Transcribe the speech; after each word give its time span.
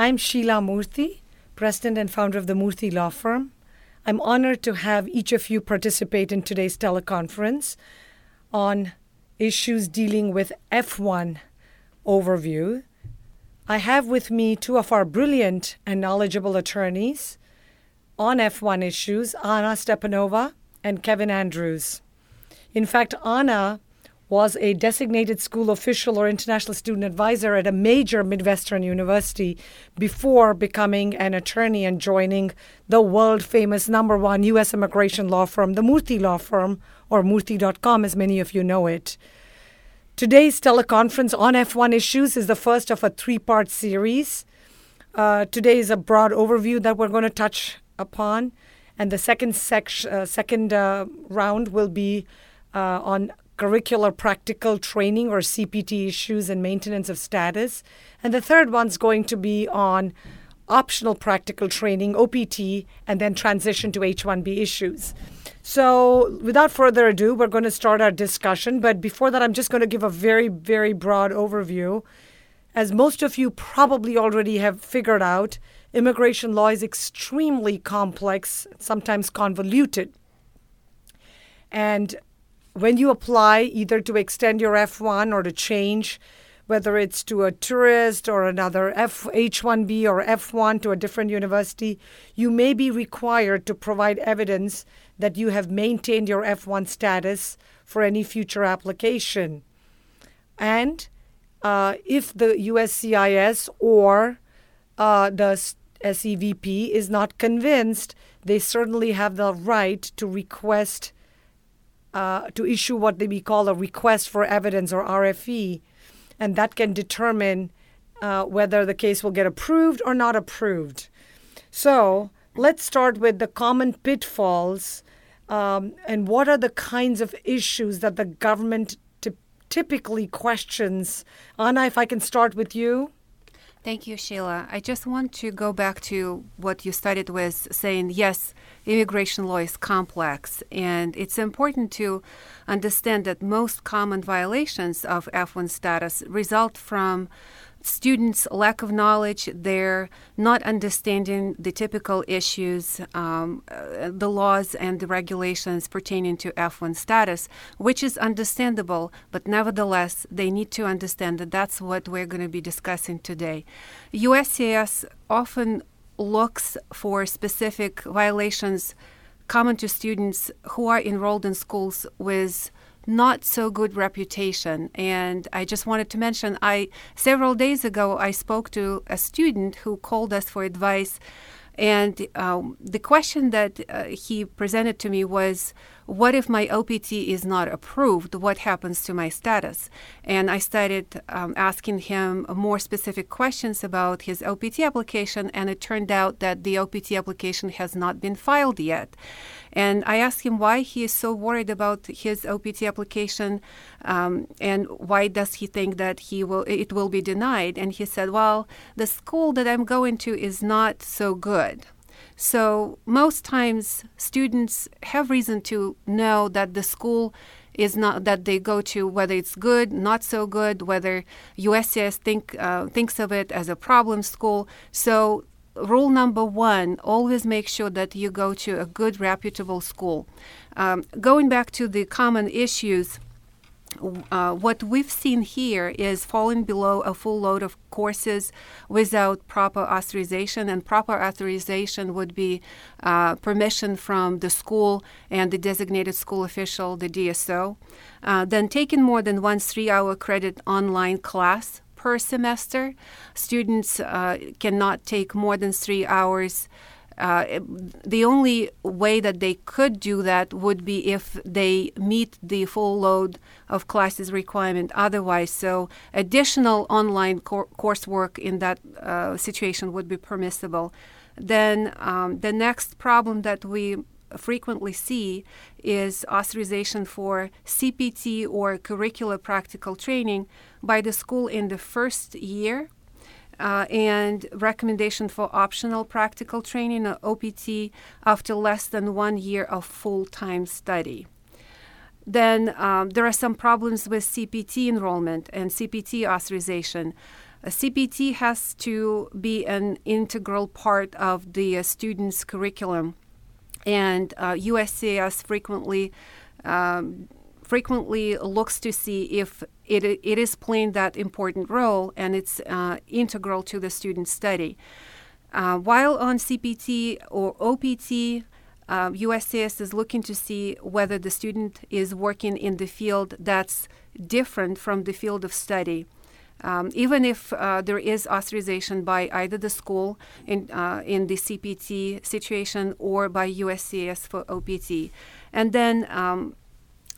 I'm 0.00 0.16
Sheila 0.16 0.62
Murthy, 0.62 1.20
President 1.56 1.98
and 1.98 2.10
founder 2.10 2.38
of 2.38 2.46
the 2.46 2.54
Murthy 2.54 2.90
Law 2.90 3.10
Firm. 3.10 3.52
I'm 4.06 4.18
honored 4.22 4.62
to 4.62 4.72
have 4.72 5.06
each 5.06 5.30
of 5.30 5.50
you 5.50 5.60
participate 5.60 6.32
in 6.32 6.40
today's 6.40 6.78
teleconference 6.78 7.76
on 8.50 8.92
issues 9.38 9.88
dealing 9.88 10.32
with 10.32 10.52
F1 10.72 11.36
overview. 12.06 12.82
I 13.68 13.76
have 13.76 14.06
with 14.06 14.30
me 14.30 14.56
two 14.56 14.78
of 14.78 14.90
our 14.90 15.04
brilliant 15.04 15.76
and 15.84 16.00
knowledgeable 16.00 16.56
attorneys 16.56 17.36
on 18.18 18.38
F1 18.38 18.82
issues, 18.82 19.34
Anna 19.44 19.74
Stepanova 19.74 20.54
and 20.82 21.02
Kevin 21.02 21.30
Andrews. 21.30 22.00
In 22.72 22.86
fact, 22.86 23.12
Anna 23.22 23.80
was 24.30 24.56
a 24.60 24.74
designated 24.74 25.40
school 25.40 25.70
official 25.70 26.16
or 26.16 26.28
international 26.28 26.72
student 26.72 27.02
advisor 27.04 27.56
at 27.56 27.66
a 27.66 27.72
major 27.72 28.22
Midwestern 28.22 28.84
university 28.84 29.58
before 29.98 30.54
becoming 30.54 31.16
an 31.16 31.34
attorney 31.34 31.84
and 31.84 32.00
joining 32.00 32.52
the 32.88 33.00
world 33.00 33.42
famous 33.42 33.88
number 33.88 34.16
one 34.16 34.44
U.S. 34.44 34.72
immigration 34.72 35.28
law 35.28 35.46
firm, 35.46 35.72
the 35.72 35.82
Murthy 35.82 36.20
Law 36.20 36.38
Firm, 36.38 36.80
or 37.10 37.24
Murthy.com, 37.24 38.04
as 38.04 38.14
many 38.14 38.38
of 38.38 38.54
you 38.54 38.62
know 38.62 38.86
it. 38.86 39.18
Today's 40.14 40.60
teleconference 40.60 41.36
on 41.36 41.54
F1 41.54 41.92
issues 41.92 42.36
is 42.36 42.46
the 42.46 42.54
first 42.54 42.92
of 42.92 43.02
a 43.02 43.10
three 43.10 43.38
part 43.38 43.68
series. 43.68 44.44
Uh, 45.12 45.44
today 45.46 45.78
is 45.78 45.90
a 45.90 45.96
broad 45.96 46.30
overview 46.30 46.80
that 46.80 46.96
we're 46.96 47.08
going 47.08 47.24
to 47.24 47.30
touch 47.30 47.78
upon, 47.98 48.52
and 48.96 49.10
the 49.10 49.18
second, 49.18 49.56
sec- 49.56 50.06
uh, 50.08 50.24
second 50.24 50.72
uh, 50.72 51.06
round 51.28 51.68
will 51.68 51.88
be 51.88 52.26
uh, 52.72 53.00
on 53.02 53.32
curricular 53.60 54.16
practical 54.16 54.78
training 54.78 55.28
or 55.28 55.40
CPT 55.40 56.08
issues 56.08 56.48
and 56.48 56.62
maintenance 56.62 57.10
of 57.10 57.18
status. 57.18 57.82
And 58.22 58.32
the 58.32 58.40
third 58.40 58.72
one's 58.72 58.96
going 58.96 59.24
to 59.24 59.36
be 59.36 59.68
on 59.68 60.14
optional 60.66 61.14
practical 61.14 61.68
training, 61.68 62.16
OPT, 62.16 62.86
and 63.06 63.20
then 63.20 63.34
transition 63.34 63.92
to 63.92 64.02
H 64.02 64.24
1B 64.24 64.58
issues. 64.58 65.12
So, 65.62 66.38
without 66.42 66.70
further 66.70 67.08
ado, 67.08 67.34
we're 67.34 67.48
going 67.48 67.64
to 67.64 67.70
start 67.70 68.00
our 68.00 68.10
discussion. 68.10 68.80
But 68.80 68.98
before 69.00 69.30
that, 69.30 69.42
I'm 69.42 69.52
just 69.52 69.68
going 69.68 69.82
to 69.82 69.86
give 69.86 70.02
a 70.02 70.08
very, 70.08 70.48
very 70.48 70.94
broad 70.94 71.30
overview. 71.30 72.02
As 72.74 72.92
most 72.92 73.22
of 73.22 73.36
you 73.36 73.50
probably 73.50 74.16
already 74.16 74.58
have 74.58 74.80
figured 74.80 75.20
out, 75.20 75.58
immigration 75.92 76.54
law 76.54 76.68
is 76.68 76.82
extremely 76.82 77.76
complex, 77.76 78.66
sometimes 78.78 79.28
convoluted. 79.28 80.14
And 81.70 82.16
when 82.74 82.96
you 82.96 83.10
apply 83.10 83.62
either 83.62 84.00
to 84.00 84.16
extend 84.16 84.60
your 84.60 84.74
F1 84.74 85.32
or 85.32 85.42
to 85.42 85.52
change, 85.52 86.20
whether 86.66 86.96
it's 86.96 87.24
to 87.24 87.42
a 87.42 87.50
tourist 87.50 88.28
or 88.28 88.46
another 88.46 88.92
F 88.96 89.24
H1B 89.34 90.04
or 90.04 90.24
F1 90.24 90.80
to 90.82 90.92
a 90.92 90.96
different 90.96 91.30
university, 91.30 91.98
you 92.36 92.48
may 92.48 92.72
be 92.74 92.90
required 92.90 93.66
to 93.66 93.74
provide 93.74 94.18
evidence 94.18 94.84
that 95.18 95.36
you 95.36 95.48
have 95.48 95.70
maintained 95.70 96.28
your 96.28 96.42
F1 96.42 96.86
status 96.86 97.58
for 97.84 98.02
any 98.02 98.22
future 98.22 98.62
application. 98.62 99.62
And 100.58 101.08
uh, 101.62 101.94
if 102.06 102.32
the 102.32 102.54
USCIS 102.54 103.68
or 103.80 104.38
uh, 104.96 105.30
the 105.30 105.74
SEVP 106.04 106.90
is 106.90 107.10
not 107.10 107.36
convinced, 107.36 108.14
they 108.44 108.58
certainly 108.60 109.12
have 109.12 109.36
the 109.36 109.52
right 109.52 110.02
to 110.02 110.26
request 110.26 111.12
uh, 112.12 112.50
to 112.54 112.66
issue 112.66 112.96
what 112.96 113.18
we 113.18 113.40
call 113.40 113.68
a 113.68 113.74
request 113.74 114.28
for 114.28 114.44
evidence 114.44 114.92
or 114.92 115.04
RFE, 115.04 115.80
and 116.38 116.56
that 116.56 116.74
can 116.74 116.92
determine 116.92 117.70
uh, 118.22 118.44
whether 118.44 118.84
the 118.84 118.94
case 118.94 119.22
will 119.22 119.30
get 119.30 119.46
approved 119.46 120.02
or 120.04 120.14
not 120.14 120.36
approved. 120.36 121.08
So 121.70 122.30
let's 122.56 122.84
start 122.84 123.18
with 123.18 123.38
the 123.38 123.46
common 123.46 123.94
pitfalls 123.94 125.02
um, 125.48 125.94
and 126.06 126.28
what 126.28 126.48
are 126.48 126.58
the 126.58 126.70
kinds 126.70 127.20
of 127.20 127.34
issues 127.44 128.00
that 128.00 128.16
the 128.16 128.24
government 128.24 128.96
t- 129.20 129.32
typically 129.68 130.26
questions. 130.26 131.24
Anna, 131.58 131.86
if 131.86 131.98
I 131.98 132.06
can 132.06 132.20
start 132.20 132.54
with 132.54 132.74
you. 132.74 133.12
Thank 133.82 134.06
you, 134.06 134.18
Sheila. 134.18 134.68
I 134.70 134.78
just 134.78 135.06
want 135.06 135.32
to 135.40 135.50
go 135.50 135.72
back 135.72 136.02
to 136.02 136.44
what 136.58 136.84
you 136.84 136.92
started 136.92 137.30
with 137.30 137.66
saying 137.72 138.10
yes, 138.10 138.52
immigration 138.84 139.44
law 139.44 139.56
is 139.56 139.78
complex, 139.78 140.62
and 140.70 141.16
it's 141.16 141.38
important 141.38 141.90
to 141.92 142.22
understand 142.68 143.24
that 143.24 143.40
most 143.40 143.82
common 143.82 144.20
violations 144.22 145.02
of 145.06 145.30
F1 145.32 145.70
status 145.70 146.22
result 146.28 146.76
from 146.76 147.30
students' 147.82 148.46
lack 148.50 148.82
of 148.82 148.92
knowledge, 148.92 149.48
their 149.54 150.08
not 150.36 150.62
understanding 150.62 151.54
the 151.58 151.72
typical 151.72 152.24
issues, 152.28 153.00
um, 153.14 153.62
uh, 153.70 154.10
the 154.10 154.28
laws 154.28 154.74
and 154.74 155.00
the 155.00 155.06
regulations 155.06 155.88
pertaining 155.88 156.36
to 156.38 156.52
F1 156.52 156.96
status, 156.96 157.48
which 157.78 158.02
is 158.02 158.18
understandable, 158.18 159.12
but 159.30 159.46
nevertheless, 159.46 160.26
they 160.30 160.50
need 160.50 160.70
to 160.72 160.84
understand 160.84 161.38
that 161.38 161.50
that's 161.50 161.80
what 161.80 162.08
we're 162.08 162.26
going 162.26 162.42
to 162.42 162.48
be 162.48 162.60
discussing 162.60 163.18
today. 163.18 163.64
USCIS 164.12 165.04
often 165.28 165.82
looks 166.18 166.76
for 166.92 167.24
specific 167.24 168.02
violations 168.02 168.94
common 169.48 169.76
to 169.76 169.88
students 169.88 170.50
who 170.72 170.86
are 170.86 171.00
enrolled 171.00 171.44
in 171.44 171.54
schools 171.54 172.06
with 172.18 172.70
not 173.10 173.44
so 173.44 173.70
good 173.70 173.96
reputation. 173.96 174.90
And 174.94 175.46
I 175.52 175.64
just 175.64 175.86
wanted 175.86 176.08
to 176.10 176.18
mention, 176.18 176.58
I 176.62 176.88
several 177.14 177.54
days 177.54 177.84
ago 177.84 178.16
I 178.18 178.30
spoke 178.30 178.70
to 178.70 179.02
a 179.06 179.16
student 179.16 179.76
who 179.76 179.96
called 179.96 180.32
us 180.32 180.48
for 180.48 180.64
advice, 180.64 181.18
and 181.74 182.26
um, 182.34 182.76
the 182.80 182.98
question 182.98 183.50
that 183.50 183.80
uh, 183.88 184.04
he 184.04 184.44
presented 184.44 184.98
to 184.98 185.08
me 185.08 185.24
was 185.24 185.72
what 186.10 186.34
if 186.34 186.48
my 186.48 186.66
OPT 186.66 187.12
is 187.12 187.44
not 187.44 187.68
approved? 187.68 188.34
What 188.34 188.58
happens 188.58 189.04
to 189.04 189.14
my 189.14 189.28
status? 189.28 189.88
And 190.24 190.50
I 190.50 190.58
started 190.58 191.22
um, 191.28 191.54
asking 191.56 192.00
him 192.00 192.46
more 192.52 192.80
specific 192.80 193.28
questions 193.28 193.84
about 193.84 194.22
his 194.22 194.42
OPT 194.42 194.80
application, 194.80 195.50
and 195.50 195.70
it 195.70 195.80
turned 195.80 196.10
out 196.10 196.40
that 196.40 196.64
the 196.64 196.78
OPT 196.78 197.12
application 197.12 197.68
has 197.68 197.94
not 197.94 198.20
been 198.20 198.34
filed 198.34 198.80
yet. 198.80 199.14
And 199.72 200.02
I 200.04 200.16
asked 200.16 200.40
him 200.40 200.58
why 200.58 200.80
he 200.80 201.04
is 201.04 201.12
so 201.12 201.32
worried 201.32 201.70
about 201.70 202.08
his 202.08 202.44
OPT 202.44 202.82
application, 202.82 203.60
um, 204.04 204.48
and 204.60 204.88
why 204.88 205.28
does 205.28 205.54
he 205.54 205.68
think 205.68 205.96
that 205.98 206.18
he 206.18 206.42
will 206.42 206.64
it 206.66 206.92
will 206.92 207.08
be 207.08 207.22
denied? 207.22 207.78
And 207.78 207.92
he 207.92 208.04
said, 208.04 208.30
"Well, 208.30 208.66
the 208.96 209.06
school 209.06 209.52
that 209.52 209.68
I'm 209.68 209.84
going 209.84 210.18
to 210.18 210.36
is 210.36 210.60
not 210.60 211.04
so 211.04 211.36
good." 211.36 211.86
So 212.42 212.98
most 213.04 213.44
times 213.44 214.02
students 214.16 214.88
have 215.02 215.28
reason 215.28 215.60
to 215.72 215.94
know 216.06 216.48
that 216.48 216.72
the 216.72 216.82
school 216.82 217.34
is 217.74 217.98
not 217.98 218.24
that 218.24 218.46
they 218.46 218.58
go 218.58 218.80
to 218.80 219.06
whether 219.06 219.34
it's 219.34 219.54
good, 219.54 219.92
not 219.92 220.24
so 220.24 220.46
good, 220.46 220.80
whether 220.80 221.26
USCIS 221.58 222.16
think 222.16 222.56
uh, 222.58 222.86
thinks 222.86 223.18
of 223.18 223.30
it 223.30 223.52
as 223.52 223.68
a 223.68 223.76
problem 223.76 224.22
school. 224.22 224.66
So 224.90 225.44
rule 225.74 226.08
number 226.08 226.42
one: 226.42 226.98
always 227.04 227.44
make 227.44 227.68
sure 227.68 227.90
that 227.90 228.14
you 228.14 228.30
go 228.30 228.54
to 228.54 228.80
a 228.80 228.86
good, 228.86 229.20
reputable 229.20 229.82
school. 229.82 230.26
Um, 230.78 231.04
going 231.20 231.50
back 231.50 231.70
to 231.72 231.88
the 231.88 232.06
common 232.06 232.48
issues 232.48 233.20
uh, 234.30 234.54
what 234.54 234.82
we've 234.82 235.10
seen 235.10 235.42
here 235.42 235.88
is 235.98 236.24
falling 236.24 236.64
below 236.64 237.00
a 237.00 237.14
full 237.14 237.40
load 237.40 237.62
of 237.62 237.76
courses 237.90 238.52
without 238.88 239.46
proper 239.46 239.80
authorization, 239.80 240.68
and 240.68 240.84
proper 240.84 241.22
authorization 241.22 242.14
would 242.14 242.34
be 242.34 242.60
uh, 243.02 243.34
permission 243.36 243.96
from 243.96 244.38
the 244.38 244.50
school 244.50 245.04
and 245.30 245.50
the 245.50 245.58
designated 245.58 246.14
school 246.14 246.44
official, 246.44 246.96
the 246.96 247.08
DSO. 247.08 247.76
Uh, 248.22 248.44
then 248.44 248.68
taking 248.68 249.02
more 249.02 249.22
than 249.22 249.42
one 249.42 249.58
three 249.58 249.90
hour 249.90 250.14
credit 250.14 250.60
online 250.66 251.18
class 251.18 251.82
per 251.96 252.18
semester. 252.18 252.94
Students 253.34 254.00
uh, 254.00 254.38
cannot 254.58 255.04
take 255.04 255.34
more 255.34 255.56
than 255.56 255.72
three 255.72 256.06
hours 256.06 256.68
Uh, 257.20 257.60
the 258.06 258.24
only 258.24 258.70
way 258.82 259.20
that 259.20 259.40
they 259.40 259.54
could 259.66 260.00
do 260.00 260.22
that 260.22 260.54
would 260.54 260.84
be 260.84 261.12
if 261.12 261.38
they 261.44 261.92
meet 261.98 262.38
the 262.42 262.64
full 262.64 262.98
load 262.98 263.38
of 263.68 263.86
classes 263.86 264.32
requirement 264.32 264.90
otherwise. 264.94 265.50
So, 265.50 265.90
additional 266.14 266.86
online 266.88 267.40
cor- 267.40 267.68
coursework 267.78 268.38
in 268.38 268.58
that 268.60 268.80
uh, 269.02 269.36
situation 269.36 269.92
would 269.92 270.08
be 270.08 270.16
permissible. 270.16 270.94
Then, 271.36 271.92
um, 271.98 272.40
the 272.40 272.52
next 272.52 272.96
problem 272.96 273.42
that 273.42 273.64
we 273.64 273.96
frequently 274.36 274.92
see 274.92 275.44
is 275.82 276.24
authorization 276.30 277.04
for 277.04 277.50
CPT 277.66 278.48
or 278.48 278.78
curricular 278.78 279.42
practical 279.42 279.94
training 279.94 280.46
by 280.82 281.00
the 281.00 281.12
school 281.12 281.48
in 281.48 281.68
the 281.68 281.78
first 281.78 282.34
year 282.34 282.88
uh, 283.60 283.86
and 283.90 284.46
recommendation 284.52 285.28
for 285.28 285.54
optional 285.54 286.04
practical 286.04 286.62
training 286.62 287.06
or 287.06 287.18
OPT 287.22 287.90
after 288.24 288.54
less 288.54 288.86
than 288.86 289.14
one 289.14 289.38
year 289.38 289.64
of 289.64 289.84
full 289.84 290.24
time 290.24 290.66
study. 290.66 291.26
Then 292.26 292.74
um, 292.76 293.10
there 293.10 293.26
are 293.26 293.32
some 293.32 293.54
problems 293.54 294.08
with 294.08 294.24
CPT 294.24 294.88
enrollment 294.88 295.48
and 295.52 295.70
CPT 295.70 296.28
authorization. 296.28 297.14
A 297.62 297.68
CPT 297.68 298.34
has 298.34 298.74
to 298.76 299.28
be 299.38 299.66
an 299.66 299.98
integral 300.04 300.66
part 300.66 301.14
of 301.16 301.52
the 301.52 301.76
uh, 301.76 301.82
student's 301.82 302.42
curriculum, 302.44 303.14
and 303.84 304.32
uh, 304.36 304.52
USCIS 304.52 305.44
frequently 305.46 306.12
um, 306.64 307.28
frequently 307.70 308.36
looks 308.38 308.80
to 308.80 308.92
see 308.92 309.22
if 309.42 309.62
it, 309.86 310.02
it 310.02 310.38
is 310.44 310.56
playing 310.56 310.90
that 310.90 311.16
important 311.16 311.70
role 311.70 312.12
and 312.16 312.34
it's 312.34 312.58
uh, 312.66 312.96
integral 313.06 313.62
to 313.62 313.78
the 313.78 313.88
student 313.88 314.26
study. 314.26 314.76
Uh, 315.52 315.76
while 315.78 316.16
on 316.18 316.36
CPT 316.36 317.18
or 317.30 317.54
OPT, 317.60 318.44
uh, 318.88 319.10
USCIS 319.10 319.80
is 319.80 319.94
looking 319.94 320.20
to 320.20 320.34
see 320.34 320.76
whether 320.82 321.16
the 321.16 321.30
student 321.30 321.74
is 321.90 322.12
working 322.12 322.56
in 322.56 322.76
the 322.78 322.86
field 322.86 323.36
that's 323.38 323.86
different 324.36 324.76
from 324.76 325.04
the 325.04 325.12
field 325.12 325.44
of 325.44 325.52
study. 325.52 326.06
Um, 326.62 326.90
even 326.92 327.24
if 327.24 327.52
uh, 327.52 327.82
there 327.82 328.00
is 328.00 328.26
authorization 328.26 329.02
by 329.04 329.30
either 329.32 329.56
the 329.56 329.70
school 329.70 330.18
in, 330.44 330.68
uh, 330.72 331.02
in 331.06 331.28
the 331.28 331.36
CPT 331.36 332.26
situation 332.26 332.94
or 332.98 333.28
by 333.28 333.48
USCIS 333.48 334.26
for 334.26 334.44
OPT. 334.48 335.12
And 335.52 335.72
then 335.72 336.06
um, 336.10 336.56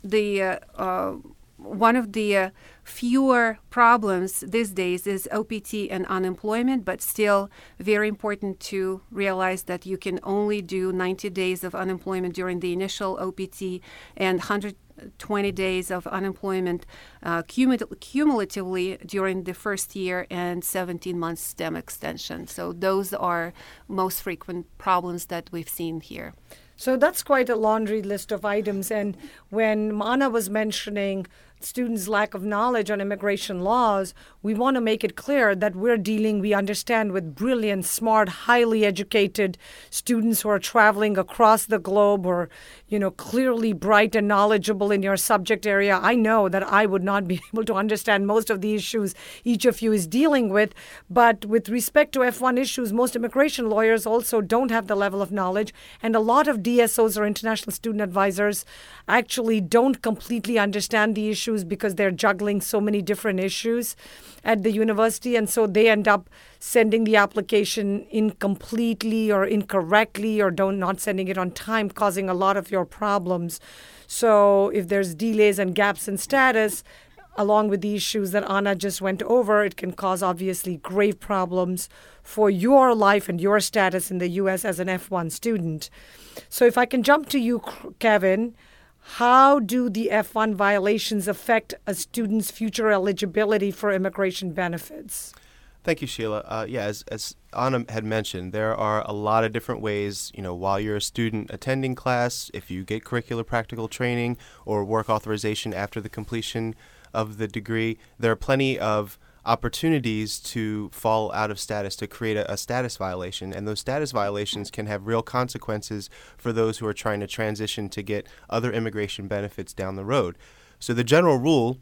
the 0.02 0.42
uh, 0.42 0.58
uh, 0.76 1.16
one 1.62 1.96
of 1.96 2.12
the 2.12 2.36
uh, 2.36 2.50
fewer 2.82 3.58
problems 3.70 4.40
these 4.40 4.70
days 4.70 5.06
is 5.06 5.28
OPT 5.32 5.74
and 5.90 6.06
unemployment, 6.06 6.84
but 6.84 7.00
still 7.00 7.50
very 7.78 8.08
important 8.08 8.58
to 8.60 9.00
realize 9.10 9.64
that 9.64 9.86
you 9.86 9.96
can 9.96 10.18
only 10.22 10.60
do 10.60 10.92
90 10.92 11.30
days 11.30 11.64
of 11.64 11.74
unemployment 11.74 12.34
during 12.34 12.60
the 12.60 12.72
initial 12.72 13.16
OPT 13.18 13.80
and 14.16 14.38
120 14.38 15.52
days 15.52 15.90
of 15.90 16.06
unemployment 16.08 16.84
uh, 17.22 17.42
cumulatively 17.42 18.98
during 19.06 19.44
the 19.44 19.54
first 19.54 19.94
year 19.94 20.26
and 20.30 20.64
17 20.64 21.18
months 21.18 21.42
STEM 21.42 21.76
extension. 21.76 22.46
So 22.46 22.72
those 22.72 23.12
are 23.12 23.52
most 23.88 24.22
frequent 24.22 24.66
problems 24.78 25.26
that 25.26 25.48
we've 25.52 25.68
seen 25.68 26.00
here. 26.00 26.34
So 26.76 26.96
that's 26.96 27.22
quite 27.22 27.48
a 27.48 27.56
laundry 27.56 28.02
list 28.02 28.32
of 28.32 28.44
items. 28.44 28.90
And 28.90 29.16
when 29.50 30.00
Anna 30.02 30.30
was 30.30 30.50
mentioning 30.50 31.26
students' 31.60 32.08
lack 32.08 32.34
of 32.34 32.42
knowledge 32.42 32.90
on 32.90 33.00
immigration 33.00 33.62
laws, 33.62 34.14
we 34.42 34.52
want 34.54 34.74
to 34.74 34.80
make 34.80 35.04
it 35.04 35.16
clear 35.16 35.54
that 35.54 35.76
we're 35.76 35.96
dealing, 35.96 36.40
we 36.40 36.52
understand, 36.52 37.12
with 37.12 37.34
brilliant, 37.34 37.84
smart, 37.84 38.28
highly 38.28 38.84
educated 38.84 39.56
students 39.90 40.42
who 40.42 40.48
are 40.48 40.58
traveling 40.58 41.16
across 41.16 41.66
the 41.66 41.78
globe 41.78 42.26
or, 42.26 42.48
you 42.92 42.98
know, 42.98 43.10
clearly 43.10 43.72
bright 43.72 44.14
and 44.14 44.28
knowledgeable 44.28 44.90
in 44.92 45.02
your 45.02 45.16
subject 45.16 45.66
area. 45.66 45.98
I 46.02 46.14
know 46.14 46.50
that 46.50 46.62
I 46.62 46.84
would 46.84 47.02
not 47.02 47.26
be 47.26 47.40
able 47.52 47.64
to 47.64 47.74
understand 47.74 48.26
most 48.26 48.50
of 48.50 48.60
the 48.60 48.74
issues 48.74 49.14
each 49.44 49.64
of 49.64 49.80
you 49.80 49.92
is 49.92 50.06
dealing 50.06 50.50
with. 50.50 50.74
But 51.08 51.46
with 51.46 51.70
respect 51.70 52.12
to 52.12 52.20
F1 52.20 52.58
issues, 52.58 52.92
most 52.92 53.16
immigration 53.16 53.70
lawyers 53.70 54.04
also 54.04 54.42
don't 54.42 54.70
have 54.70 54.88
the 54.88 54.94
level 54.94 55.22
of 55.22 55.32
knowledge. 55.32 55.72
And 56.02 56.14
a 56.14 56.20
lot 56.20 56.46
of 56.46 56.58
DSOs 56.58 57.18
or 57.18 57.24
international 57.24 57.72
student 57.72 58.02
advisors 58.02 58.66
actually 59.08 59.62
don't 59.62 60.02
completely 60.02 60.58
understand 60.58 61.14
the 61.14 61.30
issues 61.30 61.64
because 61.64 61.94
they're 61.94 62.10
juggling 62.10 62.60
so 62.60 62.78
many 62.78 63.00
different 63.00 63.40
issues 63.40 63.96
at 64.44 64.62
the 64.62 64.72
university, 64.72 65.36
and 65.36 65.48
so 65.48 65.66
they 65.66 65.88
end 65.88 66.08
up 66.08 66.28
sending 66.64 67.02
the 67.02 67.16
application 67.16 68.06
incompletely 68.08 69.32
or 69.32 69.44
incorrectly 69.44 70.40
or 70.40 70.48
don't 70.48 70.78
not 70.78 71.00
sending 71.00 71.26
it 71.26 71.36
on 71.36 71.50
time, 71.50 71.90
causing 71.90 72.28
a 72.28 72.34
lot 72.34 72.56
of 72.56 72.70
your 72.70 72.84
problems. 72.84 73.58
So 74.06 74.68
if 74.68 74.86
there's 74.86 75.16
delays 75.16 75.58
and 75.58 75.74
gaps 75.74 76.06
in 76.06 76.18
status, 76.18 76.84
along 77.36 77.68
with 77.68 77.80
the 77.80 77.96
issues 77.96 78.30
that 78.30 78.48
Anna 78.48 78.76
just 78.76 79.02
went 79.02 79.24
over, 79.24 79.64
it 79.64 79.76
can 79.76 79.90
cause 79.90 80.22
obviously 80.22 80.76
grave 80.76 81.18
problems 81.18 81.88
for 82.22 82.48
your 82.48 82.94
life 82.94 83.28
and 83.28 83.40
your 83.40 83.58
status 83.58 84.12
in 84.12 84.18
the 84.18 84.28
US 84.28 84.64
as 84.64 84.78
an 84.78 84.86
F1 84.86 85.32
student. 85.32 85.90
So, 86.48 86.64
if 86.64 86.78
I 86.78 86.86
can 86.86 87.02
jump 87.02 87.28
to 87.30 87.40
you, 87.40 87.60
Kevin, 87.98 88.54
how 89.16 89.58
do 89.58 89.90
the 89.90 90.10
F1 90.12 90.54
violations 90.54 91.26
affect 91.26 91.74
a 91.88 91.94
student's 91.94 92.52
future 92.52 92.92
eligibility 92.92 93.72
for 93.72 93.90
immigration 93.90 94.52
benefits? 94.52 95.34
Thank 95.84 96.00
you, 96.00 96.06
Sheila. 96.06 96.44
Uh, 96.46 96.64
yeah, 96.68 96.84
as, 96.84 97.02
as 97.08 97.34
Anna 97.52 97.84
had 97.88 98.04
mentioned, 98.04 98.52
there 98.52 98.74
are 98.74 99.04
a 99.04 99.12
lot 99.12 99.42
of 99.42 99.52
different 99.52 99.80
ways, 99.80 100.30
you 100.32 100.40
know, 100.40 100.54
while 100.54 100.78
you're 100.78 100.96
a 100.96 101.00
student 101.00 101.50
attending 101.50 101.96
class, 101.96 102.52
if 102.54 102.70
you 102.70 102.84
get 102.84 103.02
curricular 103.02 103.44
practical 103.44 103.88
training 103.88 104.36
or 104.64 104.84
work 104.84 105.10
authorization 105.10 105.74
after 105.74 106.00
the 106.00 106.08
completion 106.08 106.76
of 107.12 107.38
the 107.38 107.48
degree, 107.48 107.98
there 108.16 108.30
are 108.30 108.36
plenty 108.36 108.78
of 108.78 109.18
opportunities 109.44 110.38
to 110.38 110.88
fall 110.90 111.32
out 111.32 111.50
of 111.50 111.58
status 111.58 111.96
to 111.96 112.06
create 112.06 112.36
a, 112.36 112.52
a, 112.52 112.56
status 112.56 112.96
violation 112.96 113.52
and 113.52 113.66
those 113.66 113.80
status 113.80 114.12
violations 114.12 114.70
can 114.70 114.86
have 114.86 115.08
real 115.08 115.20
consequences 115.20 116.08
for 116.38 116.52
those 116.52 116.78
who 116.78 116.86
are 116.86 116.92
trying 116.92 117.18
to 117.18 117.26
transition 117.26 117.88
to 117.88 118.02
get 118.02 118.28
other 118.48 118.72
immigration 118.72 119.26
benefits 119.26 119.72
down 119.72 119.96
the 119.96 120.04
road 120.04 120.38
so 120.78 120.94
the 120.94 121.02
general 121.02 121.38
rule 121.38 121.78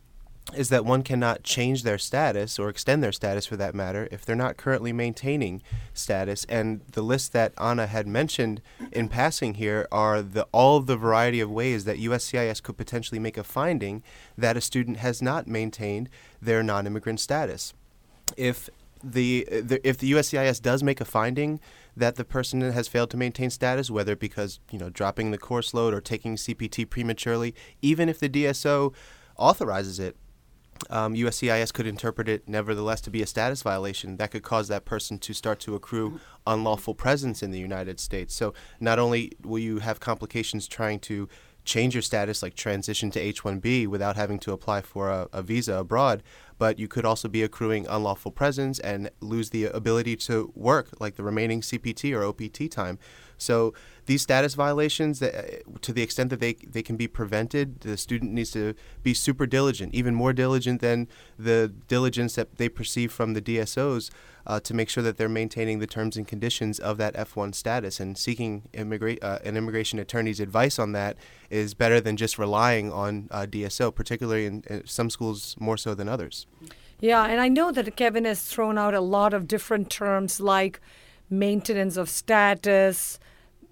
is 0.54 0.68
that 0.68 0.84
one 0.84 1.02
cannot 1.02 1.42
change 1.42 1.82
their 1.82 1.98
status 1.98 2.58
or 2.58 2.68
extend 2.68 3.02
their 3.02 3.12
status 3.12 3.46
for 3.46 3.56
that 3.56 3.74
matter 3.74 4.08
if 4.10 4.24
they're 4.24 4.36
not 4.36 4.56
currently 4.56 4.92
maintaining 4.92 5.62
status. 5.94 6.44
And 6.48 6.80
the 6.92 7.02
list 7.02 7.32
that 7.32 7.52
Anna 7.58 7.86
had 7.86 8.06
mentioned 8.06 8.60
in 8.92 9.08
passing 9.08 9.54
here 9.54 9.86
are 9.90 10.22
the 10.22 10.46
all 10.52 10.80
the 10.80 10.96
variety 10.96 11.40
of 11.40 11.50
ways 11.50 11.84
that 11.84 11.98
USCIS 11.98 12.62
could 12.62 12.76
potentially 12.76 13.18
make 13.18 13.36
a 13.36 13.44
finding 13.44 14.02
that 14.36 14.56
a 14.56 14.60
student 14.60 14.98
has 14.98 15.20
not 15.22 15.46
maintained 15.46 16.08
their 16.40 16.62
non-immigrant 16.62 17.20
status. 17.20 17.74
If 18.36 18.70
the, 19.02 19.46
the 19.50 19.80
if 19.86 19.98
the 19.98 20.12
USCIS 20.12 20.60
does 20.60 20.82
make 20.82 21.00
a 21.00 21.04
finding 21.04 21.60
that 21.96 22.16
the 22.16 22.24
person 22.24 22.60
has 22.60 22.88
failed 22.88 23.10
to 23.10 23.16
maintain 23.16 23.50
status, 23.50 23.90
whether 23.90 24.14
because 24.14 24.60
you 24.70 24.78
know 24.78 24.90
dropping 24.90 25.30
the 25.30 25.38
course 25.38 25.72
load 25.72 25.94
or 25.94 26.00
taking 26.00 26.36
CPT 26.36 26.88
prematurely, 26.88 27.54
even 27.82 28.08
if 28.08 28.18
the 28.18 28.28
DSO 28.28 28.94
authorizes 29.36 29.98
it, 29.98 30.16
um, 30.88 31.14
USCIS 31.14 31.72
could 31.72 31.86
interpret 31.86 32.28
it 32.28 32.48
nevertheless 32.48 33.00
to 33.02 33.10
be 33.10 33.22
a 33.22 33.26
status 33.26 33.62
violation 33.62 34.16
that 34.16 34.30
could 34.30 34.42
cause 34.42 34.68
that 34.68 34.84
person 34.84 35.18
to 35.18 35.34
start 35.34 35.60
to 35.60 35.74
accrue 35.74 36.20
unlawful 36.46 36.94
presence 36.94 37.42
in 37.42 37.50
the 37.50 37.58
United 37.58 38.00
States. 38.00 38.34
So 38.34 38.54
not 38.80 38.98
only 38.98 39.32
will 39.42 39.58
you 39.58 39.80
have 39.80 40.00
complications 40.00 40.66
trying 40.66 41.00
to 41.00 41.28
change 41.64 41.94
your 41.94 42.02
status, 42.02 42.42
like 42.42 42.54
transition 42.54 43.10
to 43.10 43.20
H 43.20 43.42
1B 43.42 43.86
without 43.86 44.16
having 44.16 44.38
to 44.40 44.52
apply 44.52 44.80
for 44.80 45.10
a, 45.10 45.28
a, 45.32 45.42
visa 45.42 45.74
abroad, 45.74 46.22
but 46.58 46.78
you 46.78 46.88
could 46.88 47.04
also 47.04 47.28
be 47.28 47.42
accruing 47.42 47.86
unlawful 47.86 48.30
presence 48.30 48.78
and 48.78 49.10
lose 49.20 49.50
the 49.50 49.66
ability 49.66 50.16
to 50.16 50.52
work, 50.54 50.88
like 50.98 51.16
the 51.16 51.22
remaining 51.22 51.60
CPT 51.60 52.16
or 52.16 52.24
OPT 52.24 52.70
time. 52.70 52.98
So 53.36 53.72
these 54.10 54.22
status 54.22 54.54
violations, 54.54 55.20
that, 55.20 55.36
uh, 55.36 55.78
to 55.82 55.92
the 55.92 56.02
extent 56.02 56.30
that 56.30 56.40
they, 56.40 56.54
they 56.54 56.82
can 56.82 56.96
be 56.96 57.06
prevented, 57.06 57.78
the 57.82 57.96
student 57.96 58.32
needs 58.32 58.50
to 58.50 58.74
be 59.04 59.14
super 59.14 59.46
diligent, 59.46 59.94
even 59.94 60.16
more 60.16 60.32
diligent 60.32 60.80
than 60.80 61.06
the 61.38 61.72
diligence 61.86 62.34
that 62.34 62.56
they 62.56 62.68
perceive 62.68 63.12
from 63.12 63.34
the 63.34 63.40
DSOs 63.40 64.10
uh, 64.48 64.58
to 64.58 64.74
make 64.74 64.88
sure 64.88 65.04
that 65.04 65.16
they're 65.16 65.28
maintaining 65.28 65.78
the 65.78 65.86
terms 65.86 66.16
and 66.16 66.26
conditions 66.26 66.80
of 66.80 66.98
that 66.98 67.14
F1 67.14 67.54
status. 67.54 68.00
And 68.00 68.18
seeking 68.18 68.64
immigra- 68.74 69.22
uh, 69.22 69.38
an 69.44 69.56
immigration 69.56 70.00
attorney's 70.00 70.40
advice 70.40 70.80
on 70.80 70.90
that 70.90 71.16
is 71.48 71.74
better 71.74 72.00
than 72.00 72.16
just 72.16 72.36
relying 72.36 72.92
on 72.92 73.28
uh, 73.30 73.46
DSO, 73.48 73.94
particularly 73.94 74.44
in, 74.44 74.64
in 74.66 74.84
some 74.88 75.08
schools 75.08 75.54
more 75.60 75.76
so 75.76 75.94
than 75.94 76.08
others. 76.08 76.48
Yeah, 76.98 77.26
and 77.26 77.40
I 77.40 77.46
know 77.46 77.70
that 77.70 77.94
Kevin 77.94 78.24
has 78.24 78.42
thrown 78.42 78.76
out 78.76 78.92
a 78.92 79.00
lot 79.00 79.32
of 79.34 79.46
different 79.46 79.88
terms 79.88 80.40
like 80.40 80.80
maintenance 81.30 81.96
of 81.96 82.08
status, 82.08 83.20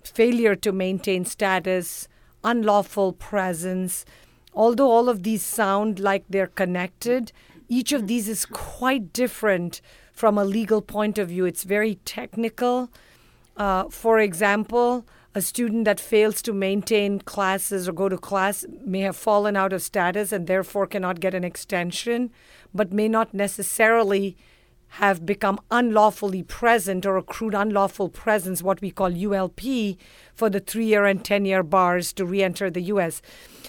failure 0.09 0.57
to 0.57 0.73
maintain 0.73 1.25
status, 1.25 2.09
unlawful 2.43 3.12
presence. 3.12 4.05
Although 4.55 4.91
all 4.91 5.09
of 5.09 5.23
these 5.23 5.43
sound 5.43 6.00
like 6.00 6.25
they're 6.29 6.47
connected, 6.47 7.33
each 7.69 7.93
of 7.93 8.07
these 8.07 8.29
is 8.29 8.47
quite 8.47 9.12
different 9.12 9.81
from 10.12 10.38
a 10.38 10.45
legal 10.45 10.83
point 10.83 11.19
of 11.19 11.29
view. 11.29 11.45
It's 11.45 11.65
very 11.65 11.97
technical. 12.05 12.91
Uh, 13.57 13.88
for 13.88 14.19
example, 14.19 15.07
a 15.35 15.43
student 15.43 15.85
that 15.85 16.00
fails 16.00 16.43
to 16.43 16.53
maintain 16.53 17.21
classes 17.21 17.88
or 17.88 17.93
go 17.93 18.09
to 18.09 18.19
class 18.19 18.65
may 18.85 19.00
have 19.00 19.17
fallen 19.17 19.57
out 19.57 19.73
of 19.73 19.83
status 19.83 20.33
and 20.33 20.47
therefore 20.47 20.87
cannot 20.87 21.21
get 21.21 21.35
an 21.35 21.45
extension, 21.45 22.31
but 22.75 22.93
may 22.93 23.09
not 23.09 23.35
necessarily 23.35 24.37
have 24.88 25.26
become 25.26 25.61
unlawfully 25.71 26.42
present 26.42 27.07
or 27.07 27.16
accrued 27.16 27.54
unlawful 27.54 28.09
presence, 28.09 28.62
what 28.62 28.80
we 28.80 28.90
call 28.90 29.11
ULP, 29.11 29.97
for 30.35 30.50
the 30.50 30.61
three 30.61 30.87
year 30.87 31.04
and 31.04 31.25
10 31.25 31.45
year 31.45 31.62
bars 31.62 32.12
to 32.14 32.25
re 32.25 32.42
enter 32.42 32.71
the 32.71 32.83
US. 32.83 33.23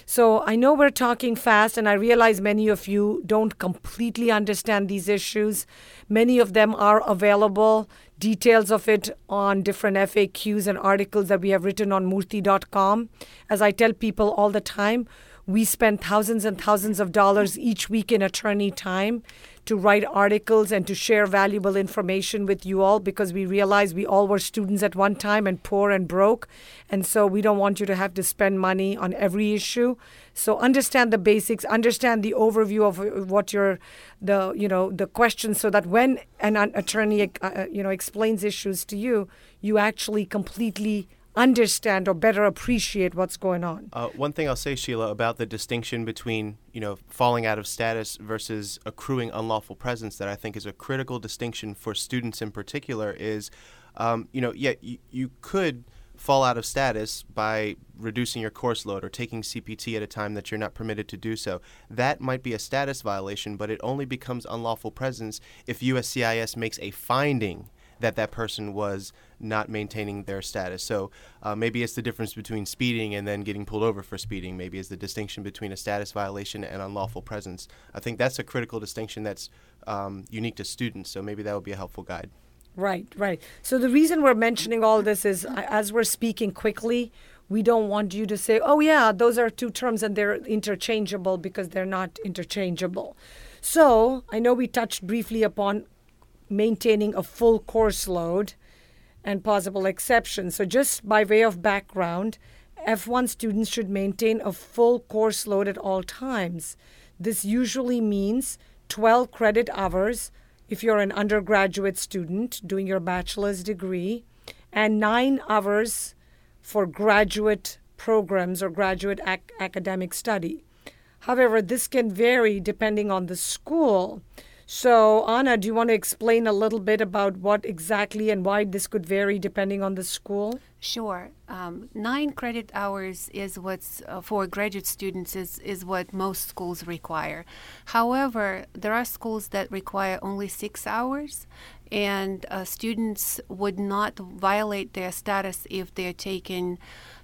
So 0.06 0.42
I 0.44 0.56
know 0.56 0.74
we're 0.74 0.90
talking 0.90 1.36
fast, 1.36 1.78
and 1.78 1.88
I 1.88 1.92
realize 1.92 2.40
many 2.40 2.68
of 2.68 2.88
you 2.88 3.22
don't 3.24 3.58
completely 3.58 4.30
understand 4.30 4.88
these 4.88 5.08
issues. 5.08 5.66
Many 6.08 6.38
of 6.38 6.52
them 6.52 6.74
are 6.74 7.08
available, 7.08 7.88
details 8.18 8.70
of 8.70 8.88
it 8.88 9.10
on 9.28 9.62
different 9.62 9.96
FAQs 9.96 10.66
and 10.66 10.78
articles 10.78 11.28
that 11.28 11.40
we 11.40 11.50
have 11.50 11.64
written 11.64 11.92
on 11.92 12.10
murthy.com. 12.10 13.08
As 13.48 13.62
I 13.62 13.70
tell 13.70 13.92
people 13.92 14.32
all 14.32 14.50
the 14.50 14.60
time, 14.60 15.06
we 15.46 15.64
spend 15.64 16.00
thousands 16.00 16.44
and 16.44 16.60
thousands 16.60 17.00
of 17.00 17.12
dollars 17.12 17.58
each 17.58 17.88
week 17.88 18.12
in 18.12 18.22
attorney 18.22 18.70
time 18.70 19.22
to 19.66 19.76
write 19.76 20.04
articles 20.04 20.72
and 20.72 20.86
to 20.86 20.94
share 20.94 21.26
valuable 21.26 21.76
information 21.76 22.46
with 22.46 22.64
you 22.64 22.82
all 22.82 22.98
because 22.98 23.32
we 23.32 23.46
realize 23.46 23.94
we 23.94 24.06
all 24.06 24.26
were 24.26 24.38
students 24.38 24.82
at 24.82 24.96
one 24.96 25.14
time 25.14 25.46
and 25.46 25.62
poor 25.62 25.90
and 25.90 26.08
broke. 26.08 26.48
And 26.88 27.06
so 27.06 27.26
we 27.26 27.42
don't 27.42 27.58
want 27.58 27.78
you 27.78 27.86
to 27.86 27.94
have 27.94 28.14
to 28.14 28.22
spend 28.22 28.58
money 28.58 28.96
on 28.96 29.14
every 29.14 29.52
issue. 29.52 29.96
So 30.34 30.58
understand 30.58 31.12
the 31.12 31.18
basics, 31.18 31.64
understand 31.66 32.22
the 32.22 32.34
overview 32.36 32.82
of 32.84 33.30
what 33.30 33.52
your 33.52 33.78
the 34.20 34.52
you 34.56 34.68
know 34.68 34.90
the 34.90 35.06
questions 35.06 35.60
so 35.60 35.70
that 35.70 35.86
when 35.86 36.18
an 36.40 36.56
attorney 36.56 37.30
uh, 37.42 37.66
you 37.70 37.82
know 37.82 37.90
explains 37.90 38.44
issues 38.44 38.84
to 38.86 38.96
you, 38.96 39.28
you 39.60 39.78
actually 39.78 40.24
completely 40.24 41.08
understand 41.36 42.08
or 42.08 42.14
better 42.14 42.44
appreciate 42.44 43.14
what's 43.14 43.36
going 43.36 43.64
on. 43.64 43.88
Uh, 43.92 44.08
one 44.08 44.32
thing 44.32 44.48
I'll 44.48 44.56
say, 44.56 44.74
Sheila, 44.74 45.10
about 45.10 45.36
the 45.36 45.46
distinction 45.46 46.04
between 46.04 46.58
you 46.72 46.80
know 46.80 46.98
falling 47.08 47.46
out 47.46 47.58
of 47.58 47.66
status 47.66 48.16
versus 48.16 48.78
accruing 48.84 49.30
unlawful 49.30 49.76
presence 49.76 50.16
that 50.18 50.28
I 50.28 50.36
think 50.36 50.56
is 50.56 50.66
a 50.66 50.72
critical 50.72 51.18
distinction 51.18 51.74
for 51.74 51.94
students 51.94 52.42
in 52.42 52.50
particular 52.50 53.12
is, 53.12 53.50
um, 53.96 54.28
you 54.32 54.40
know, 54.40 54.52
yeah, 54.54 54.72
you, 54.80 54.98
you 55.10 55.30
could 55.40 55.84
fall 56.20 56.44
out 56.44 56.58
of 56.58 56.66
status 56.66 57.22
by 57.22 57.74
reducing 57.96 58.42
your 58.42 58.50
course 58.50 58.84
load 58.84 59.02
or 59.02 59.08
taking 59.08 59.40
CPT 59.40 59.96
at 59.96 60.02
a 60.02 60.06
time 60.06 60.34
that 60.34 60.50
you're 60.50 60.58
not 60.58 60.74
permitted 60.74 61.08
to 61.08 61.16
do 61.16 61.34
so. 61.34 61.62
That 61.88 62.20
might 62.20 62.42
be 62.42 62.52
a 62.52 62.58
status 62.58 63.00
violation, 63.00 63.56
but 63.56 63.70
it 63.70 63.80
only 63.82 64.04
becomes 64.04 64.44
unlawful 64.44 64.90
presence 64.90 65.40
if 65.66 65.80
USCIS 65.80 66.58
makes 66.58 66.78
a 66.80 66.90
finding 66.90 67.70
that 68.00 68.16
that 68.16 68.30
person 68.30 68.72
was 68.72 69.12
not 69.38 69.68
maintaining 69.68 70.24
their 70.24 70.42
status. 70.42 70.82
So 70.82 71.10
uh, 71.42 71.54
maybe 71.54 71.82
it's 71.82 71.94
the 71.94 72.02
difference 72.02 72.34
between 72.34 72.66
speeding 72.66 73.14
and 73.14 73.26
then 73.26 73.42
getting 73.42 73.64
pulled 73.64 73.82
over 73.82 74.02
for 74.02 74.18
speeding. 74.18 74.56
Maybe 74.56 74.78
it's 74.78 74.88
the 74.88 74.96
distinction 74.96 75.42
between 75.42 75.72
a 75.72 75.76
status 75.76 76.12
violation 76.12 76.64
and 76.64 76.82
unlawful 76.82 77.22
presence. 77.22 77.68
I 77.94 78.00
think 78.00 78.18
that's 78.18 78.38
a 78.38 78.44
critical 78.44 78.80
distinction 78.80 79.22
that's 79.22 79.50
um, 79.86 80.24
unique 80.30 80.56
to 80.56 80.64
students. 80.64 81.10
So 81.10 81.22
maybe 81.22 81.42
that 81.42 81.54
would 81.54 81.64
be 81.64 81.72
a 81.72 81.76
helpful 81.76 82.04
guide. 82.04 82.30
Right, 82.76 83.06
right. 83.16 83.42
So 83.62 83.78
the 83.78 83.88
reason 83.88 84.22
we're 84.22 84.34
mentioning 84.34 84.84
all 84.84 85.02
this 85.02 85.24
is 85.24 85.44
as 85.44 85.92
we're 85.92 86.04
speaking 86.04 86.52
quickly, 86.52 87.12
we 87.48 87.62
don't 87.62 87.88
want 87.88 88.14
you 88.14 88.26
to 88.26 88.36
say, 88.36 88.60
oh, 88.60 88.78
yeah, 88.78 89.10
those 89.10 89.36
are 89.36 89.50
two 89.50 89.70
terms 89.70 90.04
and 90.04 90.14
they're 90.14 90.36
interchangeable 90.36 91.36
because 91.36 91.70
they're 91.70 91.84
not 91.84 92.18
interchangeable. 92.24 93.16
So 93.60 94.24
I 94.30 94.38
know 94.38 94.54
we 94.54 94.68
touched 94.68 95.06
briefly 95.06 95.42
upon 95.42 95.86
maintaining 96.50 97.14
a 97.14 97.22
full 97.22 97.60
course 97.60 98.08
load 98.08 98.54
and 99.24 99.44
possible 99.44 99.86
exceptions. 99.86 100.56
So, 100.56 100.64
just 100.64 101.08
by 101.08 101.24
way 101.24 101.42
of 101.42 101.62
background, 101.62 102.38
F1 102.86 103.28
students 103.28 103.70
should 103.70 103.90
maintain 103.90 104.40
a 104.40 104.52
full 104.52 105.00
course 105.00 105.46
load 105.46 105.68
at 105.68 105.78
all 105.78 106.02
times. 106.02 106.76
This 107.18 107.44
usually 107.44 108.00
means 108.00 108.58
12 108.88 109.30
credit 109.30 109.68
hours 109.72 110.32
if 110.68 110.82
you're 110.82 110.98
an 110.98 111.12
undergraduate 111.12 111.98
student 111.98 112.66
doing 112.66 112.86
your 112.86 113.00
bachelor's 113.00 113.64
degree, 113.64 114.24
and 114.72 115.00
nine 115.00 115.40
hours 115.48 116.14
for 116.62 116.86
graduate 116.86 117.78
programs 117.96 118.62
or 118.62 118.70
graduate 118.70 119.20
ac- 119.26 119.42
academic 119.58 120.14
study. 120.14 120.64
However, 121.20 121.60
this 121.60 121.88
can 121.88 122.10
vary 122.10 122.60
depending 122.60 123.10
on 123.10 123.26
the 123.26 123.36
school. 123.36 124.22
So, 124.72 125.26
Anna, 125.26 125.56
do 125.56 125.66
you 125.66 125.74
want 125.74 125.88
to 125.88 125.94
explain 125.94 126.46
a 126.46 126.52
little 126.52 126.78
bit 126.78 127.00
about 127.00 127.38
what 127.38 127.64
exactly 127.64 128.30
and 128.30 128.44
why 128.44 128.62
this 128.62 128.86
could 128.86 129.04
vary 129.04 129.36
depending 129.36 129.82
on 129.82 129.96
the 129.96 130.04
school? 130.04 130.60
Sure. 130.78 131.32
Um, 131.48 131.90
nine 131.92 132.30
credit 132.30 132.70
hours 132.72 133.28
is 133.34 133.58
what's 133.58 134.00
uh, 134.06 134.20
for 134.20 134.46
graduate 134.46 134.86
students 134.86 135.34
is, 135.34 135.58
is 135.58 135.84
what 135.84 136.12
most 136.12 136.46
schools 136.46 136.86
require. 136.86 137.44
However, 137.86 138.64
there 138.72 138.94
are 138.94 139.04
schools 139.04 139.48
that 139.48 139.72
require 139.72 140.20
only 140.22 140.46
six 140.46 140.86
hours, 140.86 141.48
and 141.90 142.46
uh, 142.48 142.62
students 142.62 143.40
would 143.48 143.80
not 143.80 144.20
violate 144.20 144.92
their 144.92 145.10
status 145.10 145.66
if 145.68 145.92
they're 145.96 146.12
taking 146.12 146.78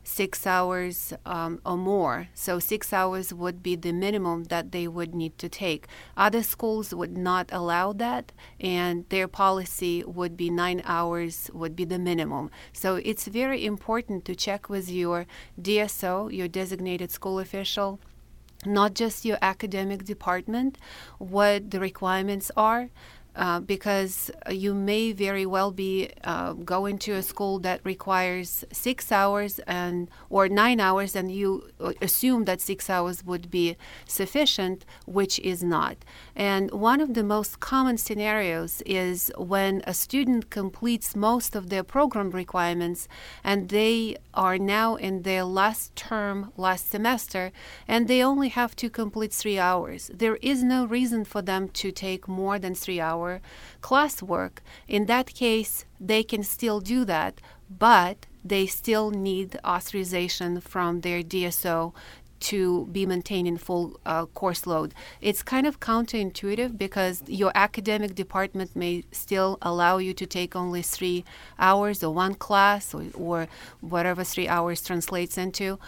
six 0.07 0.47
hours 0.47 1.13
um, 1.27 1.61
or 1.67 1.77
more. 1.77 2.29
So, 2.33 2.59
six 2.59 2.93
hours 2.93 3.35
would 3.35 3.63
be 3.63 3.75
the 3.75 3.93
minimum 3.93 4.45
that 4.45 4.71
they 4.71 4.87
would 4.87 5.15
need 5.15 5.37
to 5.39 5.49
take. 5.49 5.89
Other 6.17 6.43
schools 6.43 6.95
would 6.95 7.19
not 7.19 7.49
allow 7.53 7.93
that, 7.95 8.33
and 8.61 9.05
their 9.09 9.27
policy 9.27 10.05
would 10.07 10.37
be 10.37 10.49
nine 10.49 10.81
hours 10.85 11.51
would 11.53 11.75
be 11.75 11.85
the 11.85 11.99
minimum. 11.99 12.51
So, 12.73 12.97
it's 12.97 13.27
very 13.27 13.67
important 13.67 14.25
to 14.27 14.37
check 14.37 14.69
with 14.69 14.89
your 14.89 15.27
DSO, 15.61 16.33
your 16.33 16.49
designated 16.49 17.11
school 17.11 17.41
official 17.41 18.01
not 18.65 18.95
just 18.95 19.25
your 19.25 19.39
academic 19.43 20.05
department, 20.05 20.79
what 21.19 21.71
the 21.71 21.79
requirements 21.79 22.51
are, 22.57 22.89
uh, 23.37 23.61
because 23.61 24.31
you 24.50 24.73
may 24.73 25.12
very 25.12 25.45
well 25.45 25.71
be 25.71 26.09
uh, 26.25 26.55
going 26.55 26.97
to 26.99 27.12
a 27.12 27.23
school 27.23 27.59
that 27.59 27.81
requires 27.85 28.64
six 28.73 29.12
hours 29.12 29.59
and 29.66 30.09
or 30.31 30.49
nine 30.49 30.81
hours, 30.81 31.14
and 31.14 31.31
you 31.31 31.69
uh, 31.78 31.93
assume 32.00 32.47
that 32.47 32.62
six 32.62 32.88
hours 32.88 33.23
would 33.25 33.50
be 33.50 33.76
sufficient, 34.07 34.87
which 35.05 35.38
is 35.40 35.62
not. 35.62 35.99
And 36.35 36.71
one 36.71 37.00
of 37.02 37.12
the 37.12 37.23
most 37.23 37.61
common 37.61 37.99
scenarios 37.99 38.83
is 38.87 39.31
when 39.37 39.83
a 39.87 39.93
student 39.93 40.49
completes 40.49 41.14
most 41.14 41.55
of 41.55 41.69
their 41.69 41.85
program 41.85 42.31
requirements, 42.31 43.07
and 43.45 43.69
they 43.69 44.16
are 44.33 44.57
now 44.57 44.97
in 44.97 45.23
their 45.23 45.45
last 45.45 45.95
term, 45.95 46.52
last 46.57 46.90
semester, 46.90 47.52
and 47.87 48.09
they 48.09 48.23
only 48.23 48.49
have 48.49 48.75
to 48.76 48.88
complete 48.88 49.35
three 49.35 49.59
hours. 49.59 50.11
There 50.14 50.37
is 50.37 50.62
no 50.62 50.87
reason 50.87 51.26
for 51.26 51.43
them 51.43 51.69
to 51.81 51.93
take 51.93 52.26
more 52.26 52.59
than 52.59 52.75
three 52.75 53.00
hours 53.00 53.25
classwork, 53.83 54.54
in 54.88 55.06
that 55.06 55.28
case, 55.35 55.85
they 56.00 56.23
can 56.23 56.42
still 56.42 56.80
do 56.80 57.04
that, 57.04 57.40
but 57.71 58.26
they 58.45 58.66
still 58.66 59.11
need 59.11 59.59
authorization 59.64 60.61
from 60.61 61.00
their 61.00 61.23
DSO 61.23 61.92
to 62.38 62.87
be 62.92 63.06
maintaining 63.06 63.56
full 63.56 63.99
uh, 64.04 64.26
course 64.26 64.66
load. 64.66 64.95
It's 65.21 65.42
kind 65.42 65.66
of 65.66 65.80
counterintuitive 65.80 66.76
because 66.76 67.23
your 67.26 67.50
academic 67.54 68.14
department 68.14 68.76
may 68.76 69.04
still 69.11 69.59
allow 69.62 69.99
you 69.99 70.12
to 70.14 70.26
take 70.26 70.54
only 70.54 70.83
three 70.83 71.25
hours 71.59 72.04
or 72.04 72.12
one 72.12 72.35
class 72.35 72.95
or, 72.95 73.04
or 73.14 73.49
whatever 73.80 74.23
three 74.23 74.49
hours 74.49 74.83
translates 74.83 75.38
into 75.38 75.78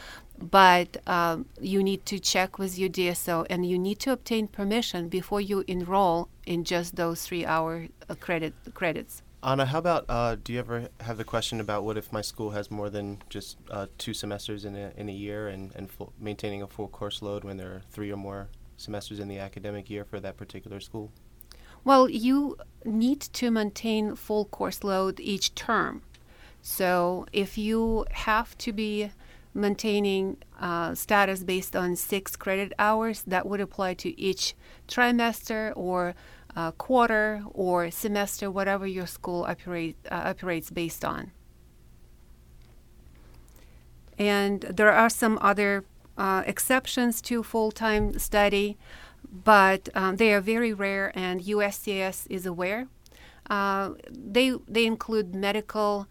but 0.41 0.97
um, 1.07 1.47
you 1.61 1.83
need 1.83 2.07
to 2.07 2.19
check 2.19 2.59
with 2.59 2.79
your 2.79 2.89
DSO 2.89 3.47
and 3.51 3.67
you 3.67 3.79
need 3.79 3.99
to 4.01 4.13
obtain 4.13 4.47
permission 4.47 5.09
before 5.09 5.41
you 5.41 5.65
enroll 5.67 6.29
in 6.47 6.65
just 6.65 6.97
those 6.97 7.23
three 7.23 7.45
hour 7.45 7.89
uh, 8.09 8.15
credit 8.15 8.55
credits. 8.75 9.23
Anna, 9.43 9.67
how 9.67 9.79
about 9.79 10.05
uh, 10.09 10.37
do 10.43 10.53
you 10.53 10.59
ever 10.59 10.89
have 11.01 11.17
the 11.17 11.25
question 11.25 11.61
about 11.61 11.85
what 11.85 11.97
if 11.97 12.13
my 12.13 12.21
school 12.21 12.51
has 12.51 12.71
more 12.71 12.91
than 12.91 13.23
just 13.29 13.57
uh, 13.71 13.87
two 13.97 14.13
semesters 14.13 14.65
in 14.65 14.75
a, 14.75 14.93
in 14.97 15.09
a 15.09 15.13
year 15.13 15.49
and, 15.49 15.73
and 15.77 15.91
full, 15.91 16.13
maintaining 16.19 16.63
a 16.63 16.67
full 16.67 16.89
course 16.89 17.23
load 17.23 17.45
when 17.45 17.57
there 17.57 17.71
are 17.71 17.83
three 17.91 18.13
or 18.13 18.17
more 18.17 18.49
semesters 18.77 19.21
in 19.21 19.29
the 19.29 19.39
academic 19.39 19.89
year 19.89 20.05
for 20.05 20.19
that 20.19 20.37
particular 20.37 20.81
school? 20.81 21.13
Well, 21.85 22.09
you 22.09 22.57
need 22.85 23.21
to 23.21 23.51
maintain 23.51 24.17
full 24.17 24.47
course 24.47 24.83
load 24.83 25.21
each 25.21 25.55
term. 25.55 26.03
So 26.61 27.27
if 27.33 27.57
you 27.57 28.07
have 28.11 28.59
to 28.59 28.73
be 28.73 29.11
maintaining 29.55 30.37
uh, 30.61 30.95
status 30.95 31.45
based 31.45 31.75
on 31.75 31.97
six 31.97 32.37
credit 32.37 32.73
hours, 32.79 33.23
that 33.27 33.47
would 33.47 33.61
apply 33.61 33.95
to 33.95 34.19
each 34.21 34.55
trimester 34.87 35.73
or 35.77 36.15
uh, 36.57 36.73
quarter 36.73 37.43
or 37.53 37.91
semester, 37.91 38.51
whatever 38.51 38.87
your 38.87 39.07
school 39.07 39.45
operate, 39.45 39.97
uh, 40.11 40.23
operates 40.27 40.71
based 40.71 41.05
on. 41.05 41.31
And 44.19 44.63
there 44.63 44.93
are 44.93 45.09
some 45.09 45.39
other 45.41 45.85
uh, 46.17 46.43
exceptions 46.47 47.23
to 47.23 47.43
full 47.43 47.71
time 47.71 48.19
study, 48.19 48.77
but 49.31 49.89
um, 49.95 50.17
they 50.17 50.33
are 50.33 50.41
very 50.41 50.73
rare, 50.73 51.13
and 51.15 51.41
USCIS 51.43 52.27
is 52.29 52.45
aware. 52.45 52.89
Uh, 53.49 53.91
they, 54.11 54.53
they 54.67 54.85
include 54.85 55.35
medical 55.35 56.09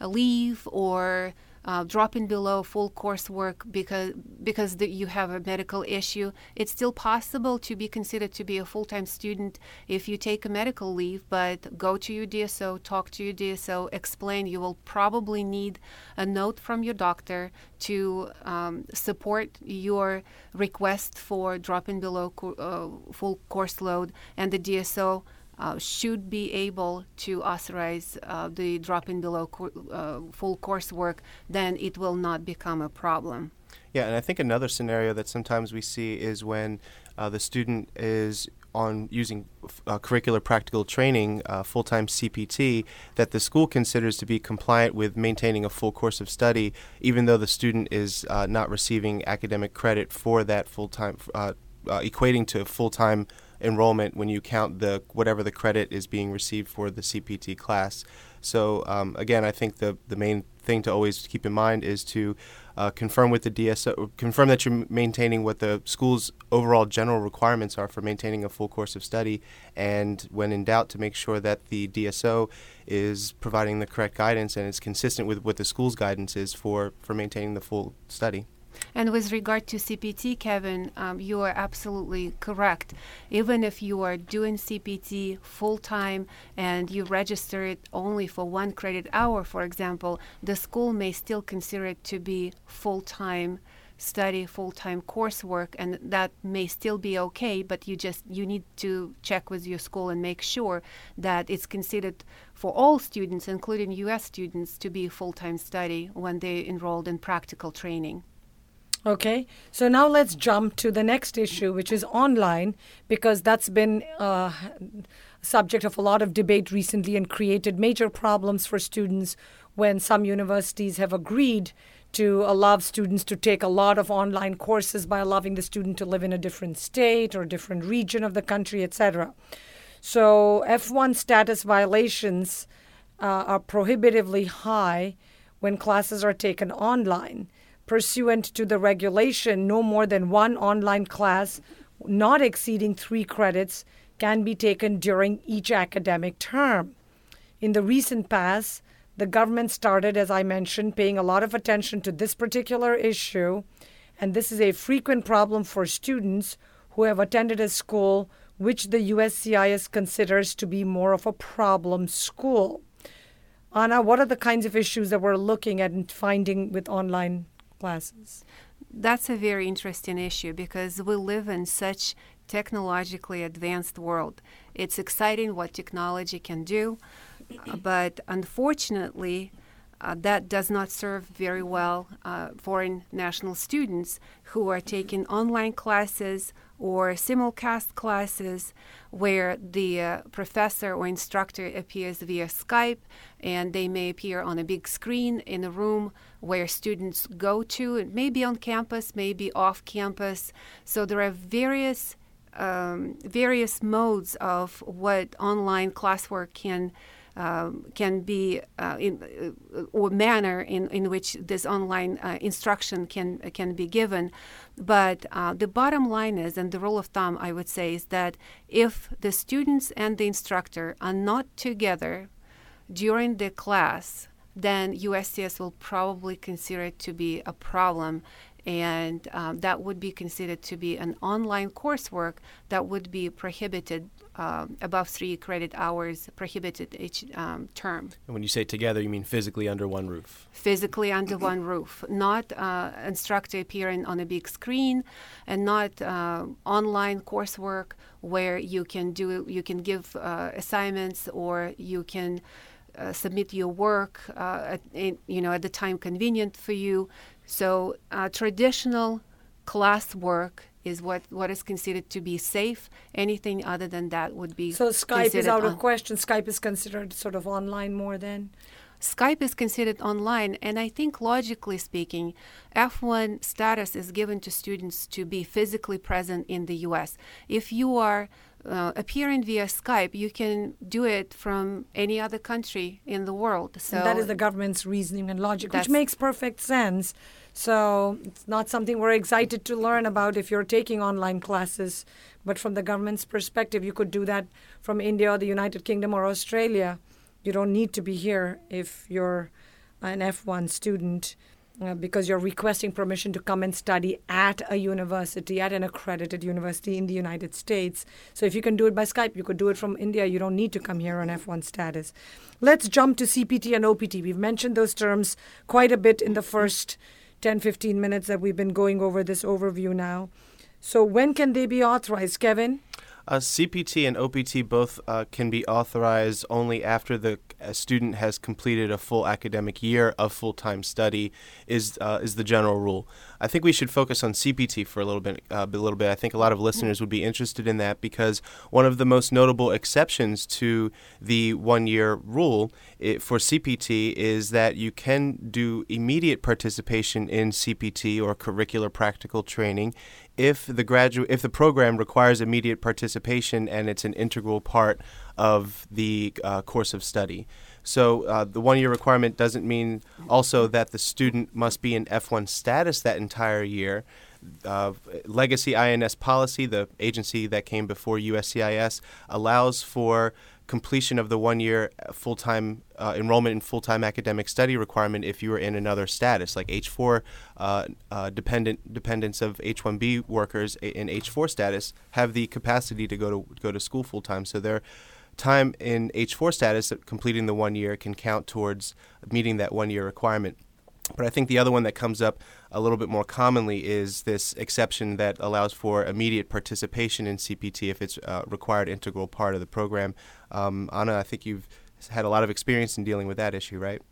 leave 0.00 0.68
or 0.70 1.32
uh, 1.66 1.82
dropping 1.84 2.26
below 2.28 2.62
full 2.62 2.90
coursework 2.90 3.70
because 3.70 4.12
because 4.42 4.76
the, 4.76 4.88
you 4.88 5.06
have 5.06 5.30
a 5.30 5.40
medical 5.40 5.84
issue, 5.86 6.30
it's 6.54 6.70
still 6.70 6.92
possible 6.92 7.58
to 7.58 7.74
be 7.74 7.88
considered 7.88 8.32
to 8.32 8.44
be 8.44 8.58
a 8.58 8.64
full-time 8.64 9.06
student 9.06 9.58
if 9.88 10.08
you 10.08 10.16
take 10.16 10.44
a 10.44 10.48
medical 10.48 10.94
leave. 10.94 11.28
But 11.28 11.76
go 11.76 11.96
to 11.96 12.12
your 12.12 12.26
DSO, 12.26 12.82
talk 12.82 13.10
to 13.10 13.24
your 13.24 13.34
DSO, 13.34 13.88
explain. 13.92 14.46
You 14.46 14.60
will 14.60 14.78
probably 14.84 15.42
need 15.42 15.80
a 16.16 16.24
note 16.24 16.60
from 16.60 16.84
your 16.84 16.94
doctor 16.94 17.50
to 17.80 18.30
um, 18.42 18.84
support 18.94 19.58
your 19.60 20.22
request 20.54 21.18
for 21.18 21.58
dropping 21.58 21.98
below 21.98 22.30
co- 22.30 22.54
uh, 22.54 23.12
full 23.12 23.40
course 23.48 23.80
load, 23.80 24.12
and 24.36 24.52
the 24.52 24.58
DSO 24.58 25.24
uh, 25.58 25.78
should 25.78 26.28
be 26.28 26.52
able 26.52 27.04
to 27.16 27.42
authorize 27.42 28.18
uh, 28.22 28.48
the 28.52 28.78
drop-in 28.78 29.20
below 29.20 29.46
co- 29.46 29.70
uh, 29.90 30.32
full 30.32 30.56
coursework, 30.58 31.18
then 31.48 31.76
it 31.78 31.96
will 31.98 32.14
not 32.14 32.44
become 32.44 32.82
a 32.82 32.88
problem. 32.88 33.50
Yeah, 33.92 34.06
and 34.06 34.14
I 34.14 34.20
think 34.20 34.38
another 34.38 34.68
scenario 34.68 35.14
that 35.14 35.28
sometimes 35.28 35.72
we 35.72 35.80
see 35.80 36.14
is 36.14 36.44
when 36.44 36.80
uh, 37.16 37.30
the 37.30 37.40
student 37.40 37.90
is 37.96 38.48
on 38.74 39.08
using 39.10 39.46
uh, 39.86 39.98
curricular 39.98 40.42
practical 40.42 40.84
training, 40.84 41.40
uh, 41.46 41.62
full 41.62 41.82
time 41.82 42.06
CPT, 42.06 42.84
that 43.14 43.30
the 43.30 43.40
school 43.40 43.66
considers 43.66 44.18
to 44.18 44.26
be 44.26 44.38
compliant 44.38 44.94
with 44.94 45.16
maintaining 45.16 45.64
a 45.64 45.70
full 45.70 45.92
course 45.92 46.20
of 46.20 46.28
study, 46.28 46.74
even 47.00 47.24
though 47.24 47.38
the 47.38 47.46
student 47.46 47.88
is 47.90 48.26
uh, 48.28 48.46
not 48.46 48.68
receiving 48.68 49.26
academic 49.26 49.72
credit 49.72 50.12
for 50.12 50.44
that 50.44 50.68
full 50.68 50.88
time, 50.88 51.16
uh, 51.34 51.54
uh, 51.88 52.00
equating 52.00 52.46
to 52.46 52.66
full 52.66 52.90
time 52.90 53.26
enrollment 53.60 54.16
when 54.16 54.28
you 54.28 54.40
count 54.40 54.78
the 54.78 55.02
whatever 55.12 55.42
the 55.42 55.52
credit 55.52 55.88
is 55.90 56.06
being 56.06 56.30
received 56.30 56.68
for 56.68 56.90
the 56.90 57.02
CPT 57.02 57.56
class. 57.56 58.04
So 58.40 58.84
um, 58.86 59.16
again, 59.18 59.44
I 59.44 59.50
think 59.50 59.76
the 59.76 59.98
the 60.08 60.16
main 60.16 60.44
thing 60.58 60.82
to 60.82 60.92
always 60.92 61.26
keep 61.26 61.46
in 61.46 61.52
mind 61.52 61.84
is 61.84 62.04
to 62.04 62.36
uh, 62.76 62.90
confirm 62.90 63.30
with 63.30 63.42
the 63.42 63.50
DSO, 63.50 64.10
confirm 64.16 64.48
that 64.48 64.64
you're 64.64 64.84
maintaining 64.90 65.42
what 65.44 65.60
the 65.60 65.80
school's 65.84 66.32
overall 66.52 66.84
general 66.84 67.20
requirements 67.20 67.78
are 67.78 67.88
for 67.88 68.02
maintaining 68.02 68.44
a 68.44 68.48
full 68.48 68.68
course 68.68 68.94
of 68.94 69.02
study, 69.02 69.40
and 69.74 70.28
when 70.30 70.52
in 70.52 70.64
doubt, 70.64 70.88
to 70.90 70.98
make 70.98 71.14
sure 71.14 71.40
that 71.40 71.66
the 71.66 71.88
DSO 71.88 72.50
is 72.86 73.32
providing 73.40 73.78
the 73.78 73.86
correct 73.86 74.16
guidance 74.16 74.56
and 74.56 74.68
is 74.68 74.78
consistent 74.78 75.26
with 75.26 75.38
what 75.44 75.56
the 75.56 75.64
school's 75.64 75.94
guidance 75.94 76.36
is 76.36 76.52
for 76.52 76.92
for 77.00 77.14
maintaining 77.14 77.54
the 77.54 77.60
full 77.60 77.94
study. 78.08 78.46
And 78.94 79.12
with 79.12 79.32
regard 79.32 79.66
to 79.68 79.76
CPT, 79.76 80.38
Kevin, 80.38 80.90
um, 80.96 81.20
you 81.20 81.40
are 81.40 81.52
absolutely 81.54 82.34
correct. 82.40 82.94
Even 83.30 83.64
if 83.64 83.82
you 83.82 84.02
are 84.02 84.16
doing 84.16 84.56
CPT 84.56 85.38
full 85.40 85.78
time 85.78 86.26
and 86.56 86.90
you 86.90 87.04
register 87.04 87.64
it 87.64 87.80
only 87.92 88.26
for 88.26 88.44
one 88.44 88.72
credit 88.72 89.06
hour, 89.12 89.44
for 89.44 89.62
example, 89.62 90.20
the 90.42 90.56
school 90.56 90.92
may 90.92 91.12
still 91.12 91.42
consider 91.42 91.86
it 91.86 92.02
to 92.04 92.18
be 92.18 92.52
full 92.66 93.00
time 93.00 93.60
study 93.98 94.44
full-time 94.44 95.00
coursework 95.02 95.68
and 95.78 95.98
that 96.02 96.30
may 96.42 96.66
still 96.66 96.98
be 96.98 97.18
okay 97.18 97.62
but 97.62 97.88
you 97.88 97.96
just 97.96 98.22
you 98.28 98.44
need 98.44 98.62
to 98.76 99.14
check 99.22 99.48
with 99.48 99.66
your 99.66 99.78
school 99.78 100.10
and 100.10 100.20
make 100.20 100.42
sure 100.42 100.82
that 101.16 101.48
it's 101.48 101.66
considered 101.66 102.24
for 102.52 102.72
all 102.72 102.98
students 102.98 103.48
including 103.48 103.90
US 103.92 104.24
students 104.24 104.76
to 104.78 104.90
be 104.90 105.08
full-time 105.08 105.56
study 105.56 106.10
when 106.12 106.40
they 106.40 106.66
enrolled 106.66 107.08
in 107.08 107.18
practical 107.18 107.72
training 107.72 108.22
Okay, 109.06 109.46
so 109.70 109.86
now 109.86 110.08
let's 110.08 110.34
jump 110.34 110.74
to 110.76 110.90
the 110.90 111.04
next 111.04 111.38
issue, 111.38 111.72
which 111.72 111.92
is 111.92 112.02
online, 112.02 112.74
because 113.06 113.40
that's 113.40 113.68
been 113.68 114.02
uh, 114.18 114.50
subject 115.40 115.84
of 115.84 115.96
a 115.96 116.02
lot 116.02 116.22
of 116.22 116.34
debate 116.34 116.72
recently 116.72 117.14
and 117.14 117.30
created 117.30 117.78
major 117.78 118.10
problems 118.10 118.66
for 118.66 118.80
students 118.80 119.36
when 119.76 120.00
some 120.00 120.24
universities 120.24 120.96
have 120.96 121.12
agreed 121.12 121.70
to 122.10 122.42
allow 122.48 122.78
students 122.78 123.22
to 123.22 123.36
take 123.36 123.62
a 123.62 123.68
lot 123.68 123.96
of 123.96 124.10
online 124.10 124.56
courses 124.56 125.06
by 125.06 125.20
allowing 125.20 125.54
the 125.54 125.62
student 125.62 125.96
to 125.98 126.04
live 126.04 126.24
in 126.24 126.32
a 126.32 126.38
different 126.38 126.76
state 126.76 127.36
or 127.36 127.44
different 127.44 127.84
region 127.84 128.24
of 128.24 128.34
the 128.34 128.42
country, 128.42 128.82
etc. 128.82 129.32
So 130.00 130.64
F1 130.66 131.14
status 131.14 131.62
violations 131.62 132.66
uh, 133.20 133.44
are 133.46 133.60
prohibitively 133.60 134.46
high 134.46 135.14
when 135.60 135.76
classes 135.76 136.24
are 136.24 136.34
taken 136.34 136.72
online 136.72 137.48
pursuant 137.86 138.44
to 138.44 138.66
the 138.66 138.78
regulation, 138.78 139.66
no 139.66 139.82
more 139.82 140.06
than 140.06 140.28
one 140.28 140.56
online 140.56 141.06
class, 141.06 141.60
not 142.04 142.42
exceeding 142.42 142.94
three 142.94 143.24
credits, 143.24 143.84
can 144.18 144.42
be 144.42 144.54
taken 144.54 144.98
during 144.98 145.40
each 145.46 145.70
academic 145.70 146.38
term. 146.38 146.94
In 147.60 147.72
the 147.72 147.82
recent 147.82 148.28
past, 148.28 148.82
the 149.16 149.26
government 149.26 149.70
started, 149.70 150.16
as 150.16 150.30
I 150.30 150.42
mentioned, 150.42 150.96
paying 150.96 151.16
a 151.16 151.22
lot 151.22 151.42
of 151.42 151.54
attention 151.54 152.00
to 152.02 152.12
this 152.12 152.34
particular 152.34 152.94
issue, 152.94 153.62
and 154.20 154.34
this 154.34 154.52
is 154.52 154.60
a 154.60 154.72
frequent 154.72 155.24
problem 155.24 155.64
for 155.64 155.86
students 155.86 156.58
who 156.90 157.04
have 157.04 157.18
attended 157.18 157.60
a 157.60 157.68
school 157.68 158.28
which 158.58 158.84
the 158.88 159.10
USCIS 159.10 159.90
considers 159.90 160.54
to 160.54 160.66
be 160.66 160.82
more 160.84 161.12
of 161.12 161.26
a 161.26 161.32
problem 161.32 162.08
school. 162.08 162.82
Anna, 163.74 164.00
what 164.00 164.18
are 164.18 164.26
the 164.26 164.36
kinds 164.36 164.64
of 164.64 164.74
issues 164.74 165.10
that 165.10 165.20
we're 165.20 165.36
looking 165.36 165.80
at 165.80 165.90
and 165.90 166.10
finding 166.10 166.72
with 166.72 166.88
online 166.88 167.44
classes? 167.78 168.44
That's 168.92 169.28
a 169.28 169.36
very 169.36 169.68
interesting 169.68 170.18
issue 170.18 170.52
because 170.52 171.02
we 171.02 171.16
live 171.16 171.48
in 171.48 171.66
such 171.66 172.14
technologically 172.48 173.42
advanced 173.42 173.98
world. 173.98 174.40
It's 174.74 174.98
exciting 174.98 175.54
what 175.54 175.72
technology 175.72 176.38
can 176.38 176.64
do, 176.64 176.98
but 177.82 178.20
unfortunately, 178.28 179.52
uh, 180.00 180.14
that 180.18 180.48
does 180.48 180.70
not 180.70 180.90
serve 180.90 181.24
very 181.24 181.62
well 181.62 182.06
uh, 182.24 182.48
foreign 182.56 183.04
national 183.12 183.54
students 183.54 184.20
who 184.44 184.68
are 184.68 184.80
taking 184.80 185.26
online 185.26 185.72
classes 185.72 186.52
or 186.78 187.12
simulcast 187.12 187.94
classes 187.94 188.74
where 189.10 189.56
the 189.56 190.00
uh, 190.00 190.20
professor 190.32 190.94
or 190.94 191.06
instructor 191.06 191.66
appears 191.66 192.18
via 192.18 192.46
Skype 192.46 192.98
and 193.40 193.72
they 193.72 193.88
may 193.88 194.10
appear 194.10 194.40
on 194.40 194.58
a 194.58 194.64
big 194.64 194.86
screen 194.86 195.40
in 195.40 195.64
a 195.64 195.70
room 195.70 196.12
where 196.40 196.68
students 196.68 197.26
go 197.26 197.62
to. 197.62 197.96
It 197.96 198.12
may 198.12 198.30
be 198.30 198.44
on 198.44 198.56
campus, 198.56 199.16
maybe 199.16 199.52
off 199.52 199.84
campus. 199.84 200.52
So 200.84 201.06
there 201.06 201.22
are 201.22 201.30
various 201.30 202.16
um, 202.58 203.18
various 203.22 203.82
modes 203.82 204.34
of 204.36 204.80
what 204.86 205.36
online 205.38 205.90
classwork 205.90 206.54
can 206.54 206.90
um, 207.36 207.86
can 207.94 208.20
be 208.20 208.60
uh, 208.78 208.96
in 208.98 209.54
uh, 209.74 209.82
or 209.92 210.10
manner 210.10 210.60
in, 210.60 210.88
in 210.88 211.10
which 211.10 211.34
this 211.34 211.66
online 211.66 212.18
uh, 212.22 212.38
instruction 212.40 213.06
can 213.06 213.38
can 213.50 213.74
be 213.74 213.86
given. 213.86 214.30
But 214.76 215.26
uh, 215.32 215.54
the 215.54 215.68
bottom 215.68 216.08
line 216.08 216.38
is, 216.38 216.56
and 216.56 216.72
the 216.72 216.80
rule 216.80 216.98
of 216.98 217.06
thumb 217.06 217.38
I 217.40 217.52
would 217.52 217.68
say 217.68 217.94
is 217.94 218.06
that 218.06 218.36
if 218.68 219.10
the 219.20 219.32
students 219.32 219.90
and 219.96 220.18
the 220.18 220.26
instructor 220.26 220.96
are 221.00 221.12
not 221.12 221.44
together 221.56 222.28
during 222.92 223.36
the 223.36 223.50
class, 223.50 224.28
then 224.54 224.96
USCIS 224.96 225.60
will 225.60 225.72
probably 225.72 226.36
consider 226.36 226.84
it 226.84 226.98
to 227.00 227.12
be 227.12 227.42
a 227.44 227.52
problem 227.52 228.22
and 228.66 229.28
um, 229.32 229.60
that 229.60 229.80
would 229.80 230.00
be 230.00 230.10
considered 230.10 230.60
to 230.60 230.76
be 230.76 230.96
an 230.96 231.16
online 231.22 231.70
coursework 231.70 232.38
that 232.68 232.86
would 232.86 233.10
be 233.12 233.30
prohibited 233.30 234.10
um, 234.36 234.76
above 234.82 235.08
three 235.08 235.36
credit 235.36 235.72
hours 235.74 236.28
prohibited 236.36 236.96
each 236.98 237.24
um, 237.34 237.68
term. 237.74 238.10
And 238.26 238.34
when 238.34 238.42
you 238.42 238.48
say 238.48 238.64
together, 238.64 239.00
you 239.00 239.08
mean 239.08 239.24
physically 239.24 239.68
under 239.68 239.88
one 239.88 240.08
roof? 240.08 240.48
Physically 240.52 241.10
under 241.12 241.38
one 241.38 241.62
roof, 241.62 242.04
not 242.08 242.52
uh, 242.52 242.92
instructor 243.06 243.60
appearing 243.60 244.04
on 244.06 244.20
a 244.20 244.26
big 244.26 244.48
screen, 244.48 245.04
and 245.46 245.64
not 245.64 246.00
uh, 246.02 246.46
online 246.64 247.20
coursework 247.20 247.92
where 248.20 248.58
you 248.58 248.84
can 248.84 249.12
do 249.12 249.44
you 249.48 249.62
can 249.62 249.78
give 249.78 250.16
uh, 250.16 250.50
assignments 250.54 251.28
or 251.28 251.72
you 251.76 252.02
can. 252.04 252.40
Uh, 252.98 253.12
submit 253.12 253.52
your 253.52 253.68
work, 253.68 254.22
uh, 254.38 254.72
at, 254.72 254.80
in, 254.94 255.18
you 255.26 255.42
know, 255.42 255.52
at 255.52 255.60
the 255.60 255.68
time 255.68 255.98
convenient 255.98 256.56
for 256.56 256.72
you. 256.72 257.10
So 257.44 257.96
uh, 258.10 258.30
traditional 258.30 259.20
class 259.66 260.14
work 260.14 260.64
is 260.86 261.02
what, 261.02 261.22
what 261.30 261.50
is 261.50 261.62
considered 261.62 262.08
to 262.10 262.20
be 262.20 262.38
safe. 262.38 262.88
Anything 263.14 263.64
other 263.64 263.88
than 263.88 264.08
that 264.10 264.34
would 264.34 264.54
be 264.56 264.72
so 264.72 264.88
Skype 264.90 265.34
is 265.34 265.48
out 265.48 265.64
of 265.64 265.78
question. 265.78 266.16
Skype 266.16 266.48
is 266.48 266.58
considered 266.58 267.12
sort 267.12 267.34
of 267.34 267.46
online 267.46 267.92
more 267.94 268.16
than. 268.16 268.50
Skype 269.00 269.42
is 269.42 269.54
considered 269.54 270.00
online, 270.00 270.56
and 270.62 270.78
I 270.78 270.88
think 270.88 271.20
logically 271.20 271.76
speaking, 271.76 272.32
F1 272.74 273.44
status 273.44 273.94
is 273.94 274.10
given 274.10 274.40
to 274.40 274.50
students 274.50 275.06
to 275.08 275.26
be 275.26 275.44
physically 275.44 275.98
present 275.98 276.46
in 276.48 276.64
the 276.64 276.76
US. 276.76 277.18
If 277.46 277.72
you 277.72 277.96
are 277.98 278.30
uh, 278.64 278.92
appearing 278.96 279.44
via 279.44 279.66
Skype, 279.66 280.14
you 280.14 280.30
can 280.30 280.74
do 280.86 281.04
it 281.04 281.32
from 281.34 281.84
any 281.94 282.18
other 282.18 282.38
country 282.38 283.00
in 283.06 283.24
the 283.24 283.34
world. 283.34 283.80
So 283.80 283.98
and 283.98 284.06
that 284.06 284.18
is 284.18 284.26
the 284.26 284.34
government's 284.34 284.84
reasoning 284.86 285.30
and 285.30 285.38
logic, 285.38 285.72
which 285.72 285.88
makes 285.88 286.14
perfect 286.14 286.60
sense. 286.60 287.14
So 287.58 288.18
it's 288.22 288.46
not 288.46 288.68
something 288.68 288.98
we're 288.98 289.12
excited 289.12 289.64
to 289.64 289.76
learn 289.76 290.04
about 290.04 290.36
if 290.36 290.50
you're 290.50 290.62
taking 290.62 291.02
online 291.02 291.40
classes, 291.40 292.04
but 292.44 292.58
from 292.58 292.74
the 292.74 292.82
government's 292.82 293.24
perspective, 293.24 293.82
you 293.82 293.94
could 293.94 294.10
do 294.10 294.26
that 294.26 294.46
from 294.82 295.00
India 295.00 295.32
or 295.32 295.38
the 295.38 295.46
United 295.46 295.82
Kingdom 295.86 296.12
or 296.12 296.26
Australia. 296.26 296.98
You 297.44 297.52
don't 297.52 297.72
need 297.72 297.94
to 297.94 298.02
be 298.02 298.14
here 298.14 298.60
if 298.68 299.06
you're 299.08 299.50
an 300.02 300.20
F1 300.20 300.68
student 300.68 301.34
uh, 301.80 301.94
because 301.94 302.28
you're 302.28 302.38
requesting 302.38 302.92
permission 302.92 303.32
to 303.32 303.40
come 303.40 303.62
and 303.62 303.74
study 303.74 304.18
at 304.28 304.60
a 304.70 304.76
university, 304.76 305.58
at 305.58 305.72
an 305.72 305.82
accredited 305.82 306.44
university 306.44 306.98
in 306.98 307.06
the 307.06 307.14
United 307.14 307.54
States. 307.54 308.04
So 308.34 308.44
if 308.44 308.54
you 308.54 308.60
can 308.60 308.76
do 308.76 308.84
it 308.84 308.94
by 308.94 309.04
Skype, 309.04 309.34
you 309.34 309.42
could 309.42 309.56
do 309.56 309.70
it 309.70 309.78
from 309.78 309.96
India. 309.98 310.26
You 310.26 310.38
don't 310.38 310.56
need 310.56 310.72
to 310.72 310.78
come 310.78 311.00
here 311.00 311.20
on 311.20 311.28
F1 311.28 311.64
status. 311.64 312.12
Let's 312.60 312.86
jump 312.86 313.16
to 313.16 313.24
CPT 313.24 313.74
and 313.74 313.86
OPT. 313.86 314.16
We've 314.16 314.36
mentioned 314.36 314.76
those 314.76 314.92
terms 314.92 315.38
quite 315.66 315.90
a 315.90 315.96
bit 315.96 316.20
in 316.20 316.34
the 316.34 316.42
first 316.42 316.98
10, 317.40 317.60
15 317.60 318.00
minutes 318.00 318.26
that 318.26 318.40
we've 318.40 318.56
been 318.56 318.72
going 318.72 319.00
over 319.00 319.22
this 319.22 319.42
overview 319.42 319.94
now. 319.94 320.28
So 320.80 321.02
when 321.04 321.34
can 321.34 321.52
they 321.52 321.66
be 321.66 321.82
authorized, 321.82 322.40
Kevin? 322.40 322.80
Uh, 323.28 323.38
CPT 323.38 324.06
and 324.06 324.16
OPT 324.16 324.68
both 324.68 325.00
uh, 325.08 325.24
can 325.32 325.50
be 325.50 325.66
authorized 325.66 326.44
only 326.48 326.84
after 326.84 327.18
the 327.18 327.38
student 327.72 328.16
has 328.16 328.38
completed 328.38 328.90
a 328.90 328.98
full 328.98 329.26
academic 329.26 329.82
year 329.82 330.14
of 330.18 330.32
full-time 330.32 330.82
study. 330.82 331.32
Is 331.66 331.98
uh, 332.00 332.20
is 332.22 332.36
the 332.36 332.44
general 332.44 332.78
rule. 332.78 333.08
I 333.40 333.48
think 333.48 333.64
we 333.64 333.72
should 333.72 333.90
focus 333.90 334.22
on 334.22 334.32
CPT 334.32 334.86
for 334.86 335.00
a 335.00 335.04
little 335.04 335.20
bit. 335.20 335.42
Uh, 335.50 335.66
a 335.70 335.76
little 335.76 335.96
bit. 335.96 336.10
I 336.10 336.14
think 336.14 336.34
a 336.34 336.38
lot 336.38 336.52
of 336.52 336.60
listeners 336.60 337.00
would 337.00 337.08
be 337.08 337.24
interested 337.24 337.66
in 337.66 337.78
that 337.78 338.00
because 338.00 338.40
one 338.70 338.86
of 338.86 338.98
the 338.98 339.04
most 339.04 339.32
notable 339.32 339.70
exceptions 339.70 340.46
to 340.46 340.92
the 341.20 341.54
one-year 341.54 342.14
rule 342.14 342.70
it, 342.98 343.22
for 343.22 343.38
CPT 343.38 344.12
is 344.12 344.50
that 344.50 344.76
you 344.76 344.92
can 344.92 345.38
do 345.50 345.84
immediate 345.88 346.42
participation 346.42 347.28
in 347.28 347.50
CPT 347.50 348.22
or 348.22 348.34
curricular 348.34 348.92
practical 348.92 349.42
training 349.42 349.94
if 350.36 350.66
the 350.66 350.84
graduate 350.84 351.30
if 351.30 351.42
the 351.42 351.48
program 351.48 351.96
requires 351.96 352.40
immediate 352.40 352.80
participation 352.80 353.68
and 353.68 353.88
it's 353.88 354.04
an 354.04 354.12
integral 354.14 354.60
part 354.60 355.00
of 355.36 355.86
the 355.90 356.32
uh, 356.44 356.62
course 356.62 356.94
of 356.94 357.02
study. 357.02 357.46
So 357.82 358.24
uh, 358.24 358.44
the 358.44 358.60
one 358.60 358.78
year 358.78 358.90
requirement 358.90 359.36
doesn't 359.36 359.66
mean 359.66 360.02
also 360.28 360.66
that 360.66 360.90
the 360.90 360.98
student 360.98 361.54
must 361.54 361.80
be 361.80 361.94
in 361.94 362.04
F1 362.06 362.48
status 362.48 363.00
that 363.02 363.16
entire 363.16 363.62
year. 363.62 364.04
Uh, 364.64 364.92
Legacy 365.24 365.74
INS 365.76 366.14
policy, 366.14 366.66
the 366.66 366.88
agency 367.00 367.46
that 367.46 367.66
came 367.66 367.86
before 367.86 368.18
USCIS, 368.18 369.00
allows 369.28 369.82
for 369.82 370.32
completion 370.66 371.18
of 371.18 371.28
the 371.28 371.38
one 371.38 371.60
year 371.60 371.90
full 372.12 372.36
time 372.36 372.82
uh, 372.98 373.14
enrollment 373.16 373.52
in 373.52 373.60
full 373.60 373.80
time 373.80 374.02
academic 374.02 374.48
study 374.48 374.76
requirement 374.76 375.24
if 375.24 375.42
you 375.42 375.52
are 375.52 375.58
in 375.58 375.74
another 375.74 376.06
status, 376.06 376.56
like 376.56 376.68
H4 376.68 377.22
uh, 377.56 377.86
uh, 378.10 378.30
dependent 378.30 378.92
dependents 378.92 379.40
of 379.40 379.58
H1B 379.58 380.28
workers 380.28 380.76
in 380.76 381.08
H4 381.08 381.48
status 381.50 381.92
have 382.12 382.32
the 382.32 382.46
capacity 382.48 383.06
to 383.06 383.16
go 383.16 383.30
to 383.30 383.46
go 383.60 383.72
to 383.72 383.80
school 383.80 384.02
full 384.02 384.22
time. 384.22 384.44
So 384.44 384.60
their 384.60 384.82
time 385.36 385.74
in 385.78 386.10
H4 386.14 386.52
status, 386.52 386.92
completing 387.04 387.46
the 387.46 387.54
one 387.54 387.74
year, 387.74 387.96
can 387.96 388.14
count 388.14 388.46
towards 388.46 388.94
meeting 389.30 389.58
that 389.58 389.72
one 389.72 389.90
year 389.90 390.04
requirement. 390.04 390.56
But 391.16 391.26
I 391.26 391.30
think 391.30 391.48
the 391.48 391.58
other 391.58 391.70
one 391.70 391.84
that 391.84 391.94
comes 391.94 392.20
up 392.20 392.40
a 392.70 392.80
little 392.80 392.96
bit 392.96 393.08
more 393.08 393.24
commonly 393.24 393.86
is 393.86 394.22
this 394.22 394.52
exception 394.54 395.16
that 395.16 395.36
allows 395.40 395.72
for 395.72 396.04
immediate 396.04 396.48
participation 396.48 397.26
in 397.26 397.36
CPT 397.36 397.90
if 397.90 398.02
it's 398.02 398.18
a 398.18 398.44
required 398.46 398.88
integral 398.88 399.28
part 399.28 399.54
of 399.54 399.60
the 399.60 399.66
program. 399.66 400.14
Um, 400.50 400.90
Anna, 400.92 401.18
I 401.18 401.22
think 401.22 401.46
you've 401.46 401.68
had 402.10 402.24
a 402.24 402.28
lot 402.28 402.42
of 402.42 402.50
experience 402.50 402.98
in 402.98 403.04
dealing 403.04 403.26
with 403.26 403.36
that 403.36 403.54
issue, 403.54 403.78
right? 403.78 404.02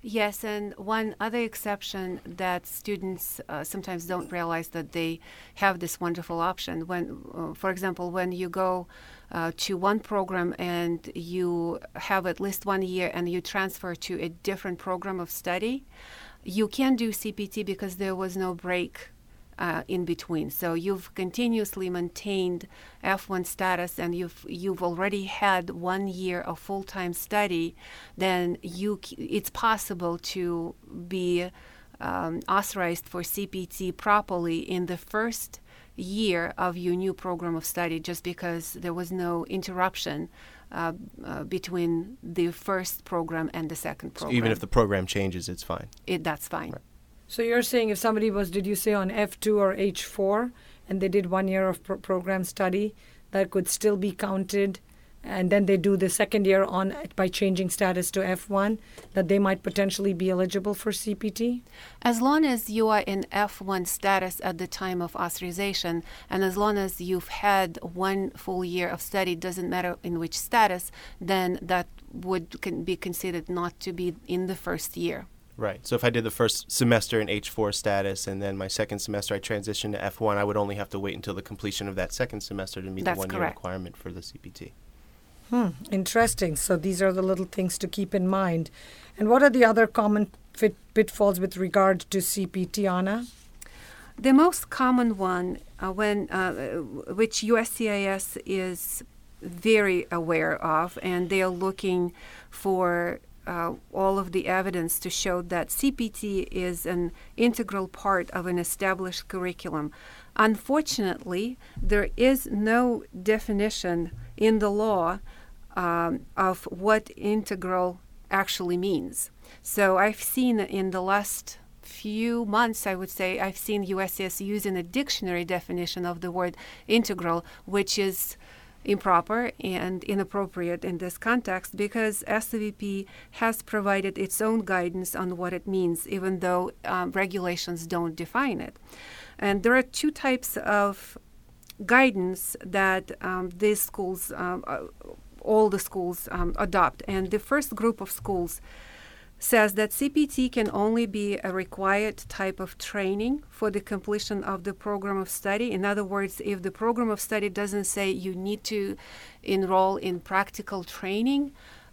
Yes, 0.00 0.44
and 0.44 0.74
one 0.74 1.16
other 1.18 1.38
exception 1.38 2.20
that 2.24 2.66
students 2.66 3.40
uh, 3.48 3.64
sometimes 3.64 4.06
don't 4.06 4.30
realize 4.30 4.68
that 4.68 4.92
they 4.92 5.18
have 5.54 5.80
this 5.80 5.98
wonderful 5.98 6.40
option. 6.40 6.86
When, 6.86 7.24
uh, 7.34 7.54
for 7.54 7.70
example, 7.70 8.12
when 8.12 8.30
you 8.30 8.48
go 8.48 8.86
uh, 9.32 9.50
to 9.56 9.76
one 9.76 9.98
program 9.98 10.54
and 10.56 11.10
you 11.16 11.80
have 11.96 12.26
at 12.26 12.38
least 12.38 12.64
one 12.64 12.82
year 12.82 13.10
and 13.12 13.28
you 13.28 13.40
transfer 13.40 13.96
to 13.96 14.20
a 14.20 14.28
different 14.28 14.78
program 14.78 15.18
of 15.18 15.32
study, 15.32 15.84
you 16.48 16.66
can 16.66 16.96
do 16.96 17.10
CPT 17.10 17.64
because 17.64 17.96
there 17.96 18.16
was 18.16 18.36
no 18.36 18.54
break 18.54 19.10
uh, 19.58 19.82
in 19.86 20.04
between. 20.04 20.50
So 20.50 20.74
you've 20.74 21.14
continuously 21.14 21.90
maintained 21.90 22.66
F1 23.04 23.44
status, 23.44 23.98
and 23.98 24.14
you've 24.14 24.46
you've 24.48 24.82
already 24.82 25.24
had 25.24 25.70
one 25.70 26.08
year 26.08 26.40
of 26.40 26.58
full-time 26.58 27.12
study. 27.12 27.76
Then 28.16 28.56
you 28.62 28.98
it's 29.18 29.50
possible 29.50 30.16
to 30.18 30.74
be 31.08 31.50
um, 32.00 32.40
authorized 32.48 33.06
for 33.08 33.22
CPT 33.22 33.94
properly 33.94 34.58
in 34.58 34.86
the 34.86 34.96
first 34.96 35.60
year 35.96 36.54
of 36.56 36.76
your 36.76 36.94
new 36.94 37.12
program 37.12 37.56
of 37.56 37.64
study, 37.66 38.00
just 38.00 38.22
because 38.22 38.74
there 38.74 38.94
was 38.94 39.10
no 39.10 39.44
interruption 39.46 40.28
uh, 40.72 40.92
uh, 41.24 41.44
between 41.44 42.18
the 42.22 42.50
first 42.50 43.04
program 43.04 43.50
and 43.54 43.70
the 43.70 43.76
second 43.76 44.14
program. 44.14 44.32
So 44.32 44.36
even 44.36 44.52
if 44.52 44.60
the 44.60 44.66
program 44.66 45.06
changes, 45.06 45.48
it's 45.48 45.62
fine. 45.62 45.88
It, 46.06 46.24
that's 46.24 46.48
fine. 46.48 46.72
Right. 46.72 46.82
So 47.26 47.42
you're 47.42 47.62
saying 47.62 47.90
if 47.90 47.98
somebody 47.98 48.30
was, 48.30 48.50
did 48.50 48.66
you 48.66 48.74
say 48.74 48.94
on 48.94 49.10
F2 49.10 49.56
or 49.56 49.74
H4, 49.74 50.50
and 50.88 51.00
they 51.00 51.08
did 51.08 51.26
one 51.26 51.48
year 51.48 51.68
of 51.68 51.82
pro- 51.82 51.98
program 51.98 52.44
study, 52.44 52.94
that 53.30 53.50
could 53.50 53.68
still 53.68 53.96
be 53.96 54.12
counted 54.12 54.80
and 55.22 55.50
then 55.50 55.66
they 55.66 55.76
do 55.76 55.96
the 55.96 56.08
second 56.08 56.46
year 56.46 56.64
on 56.64 56.94
by 57.16 57.28
changing 57.28 57.70
status 57.70 58.10
to 58.12 58.20
F1 58.20 58.78
that 59.14 59.28
they 59.28 59.38
might 59.38 59.62
potentially 59.62 60.12
be 60.12 60.30
eligible 60.30 60.74
for 60.74 60.90
CPT? 60.90 61.62
As 62.02 62.20
long 62.20 62.44
as 62.44 62.70
you 62.70 62.88
are 62.88 63.04
in 63.06 63.24
F1 63.32 63.86
status 63.86 64.40
at 64.42 64.58
the 64.58 64.66
time 64.66 65.02
of 65.02 65.14
authorization 65.16 66.02
and 66.30 66.44
as 66.44 66.56
long 66.56 66.78
as 66.78 67.00
you've 67.00 67.28
had 67.28 67.78
one 67.82 68.30
full 68.30 68.64
year 68.64 68.88
of 68.88 69.00
study 69.00 69.34
doesn't 69.34 69.68
matter 69.68 69.96
in 70.02 70.18
which 70.18 70.38
status 70.38 70.90
then 71.20 71.58
that 71.60 71.88
would 72.12 72.60
can 72.62 72.84
be 72.84 72.96
considered 72.96 73.48
not 73.48 73.78
to 73.80 73.92
be 73.92 74.14
in 74.26 74.46
the 74.46 74.56
first 74.56 74.96
year. 74.96 75.26
Right. 75.58 75.84
So 75.84 75.96
if 75.96 76.04
I 76.04 76.10
did 76.10 76.22
the 76.22 76.30
first 76.30 76.70
semester 76.70 77.20
in 77.20 77.26
H4 77.26 77.74
status 77.74 78.28
and 78.28 78.40
then 78.40 78.56
my 78.56 78.68
second 78.68 79.00
semester 79.00 79.34
I 79.34 79.40
transitioned 79.40 79.92
to 79.92 79.98
F1, 79.98 80.36
I 80.36 80.44
would 80.44 80.56
only 80.56 80.76
have 80.76 80.88
to 80.90 81.00
wait 81.00 81.16
until 81.16 81.34
the 81.34 81.42
completion 81.42 81.88
of 81.88 81.96
that 81.96 82.12
second 82.12 82.42
semester 82.42 82.80
to 82.80 82.88
meet 82.88 83.04
That's 83.04 83.16
the 83.16 83.26
one 83.26 83.30
year 83.30 83.48
requirement 83.48 83.96
for 83.96 84.12
the 84.12 84.20
CPT. 84.20 84.70
Hmm, 85.50 85.68
interesting. 85.90 86.56
So 86.56 86.76
these 86.76 87.00
are 87.00 87.12
the 87.12 87.22
little 87.22 87.46
things 87.46 87.78
to 87.78 87.88
keep 87.88 88.14
in 88.14 88.28
mind. 88.28 88.70
And 89.16 89.28
what 89.28 89.42
are 89.42 89.50
the 89.50 89.64
other 89.64 89.86
common 89.86 90.30
fit 90.52 90.76
pitfalls 90.94 91.40
with 91.40 91.56
regard 91.56 92.00
to 92.10 92.18
CPT, 92.18 92.90
Anna? 92.90 93.26
The 94.18 94.32
most 94.32 94.68
common 94.68 95.16
one, 95.16 95.58
uh, 95.80 95.92
when 95.92 96.28
uh, 96.30 96.52
which 97.14 97.40
USCIS 97.40 98.36
is 98.44 99.04
very 99.40 100.06
aware 100.10 100.56
of, 100.62 100.98
and 101.02 101.30
they 101.30 101.40
are 101.40 101.48
looking 101.48 102.12
for 102.50 103.20
uh, 103.46 103.72
all 103.92 104.18
of 104.18 104.32
the 104.32 104.46
evidence 104.46 104.98
to 104.98 105.08
show 105.08 105.40
that 105.40 105.68
CPT 105.68 106.48
is 106.50 106.84
an 106.84 107.12
integral 107.36 107.88
part 107.88 108.30
of 108.32 108.46
an 108.46 108.58
established 108.58 109.28
curriculum. 109.28 109.90
Unfortunately, 110.36 111.56
there 111.80 112.10
is 112.16 112.46
no 112.46 113.04
definition 113.22 114.12
in 114.36 114.58
the 114.58 114.70
law 114.70 115.20
um, 115.78 116.26
of 116.36 116.64
what 116.64 117.08
integral 117.16 118.00
actually 118.30 118.76
means. 118.76 119.30
So 119.62 119.96
I've 119.96 120.22
seen 120.22 120.58
in 120.58 120.90
the 120.90 121.00
last 121.00 121.58
few 121.82 122.44
months, 122.44 122.86
I 122.86 122.96
would 122.96 123.10
say, 123.10 123.38
I've 123.38 123.56
seen 123.56 123.86
USCIS 123.86 124.44
using 124.44 124.76
a 124.76 124.82
dictionary 124.82 125.44
definition 125.44 126.04
of 126.04 126.20
the 126.20 126.32
word 126.32 126.56
integral, 126.88 127.44
which 127.64 127.96
is 127.96 128.36
improper 128.84 129.52
and 129.60 130.02
inappropriate 130.04 130.84
in 130.84 130.98
this 130.98 131.16
context 131.16 131.76
because 131.76 132.24
SEVP 132.26 133.06
has 133.42 133.62
provided 133.62 134.18
its 134.18 134.40
own 134.40 134.60
guidance 134.64 135.14
on 135.14 135.36
what 135.36 135.52
it 135.52 135.66
means, 135.66 136.08
even 136.08 136.40
though 136.40 136.72
um, 136.84 137.12
regulations 137.12 137.86
don't 137.86 138.16
define 138.16 138.60
it. 138.60 138.76
And 139.38 139.62
there 139.62 139.76
are 139.76 139.82
two 139.82 140.10
types 140.10 140.56
of 140.56 141.16
guidance 141.86 142.56
that 142.64 143.12
um, 143.20 143.50
these 143.56 143.80
schools 143.80 144.32
um, 144.34 144.64
uh, 144.66 144.80
all 145.52 145.68
the 145.70 145.78
schools 145.88 146.28
um, 146.30 146.50
adopt. 146.56 147.02
And 147.08 147.30
the 147.30 147.42
first 147.50 147.74
group 147.74 148.00
of 148.00 148.10
schools 148.10 148.60
says 149.38 149.74
that 149.74 149.90
CPT 149.90 150.50
can 150.50 150.68
only 150.72 151.06
be 151.06 151.38
a 151.44 151.52
required 151.52 152.16
type 152.28 152.58
of 152.58 152.76
training 152.76 153.42
for 153.48 153.70
the 153.70 153.80
completion 153.80 154.42
of 154.42 154.64
the 154.64 154.74
program 154.74 155.16
of 155.16 155.28
study. 155.28 155.70
In 155.70 155.84
other 155.84 156.04
words, 156.04 156.42
if 156.44 156.62
the 156.62 156.72
program 156.72 157.08
of 157.08 157.20
study 157.20 157.48
doesn't 157.48 157.84
say 157.84 158.10
you 158.10 158.34
need 158.34 158.64
to 158.64 158.96
enroll 159.42 159.96
in 159.96 160.20
practical 160.20 160.82
training 160.82 161.52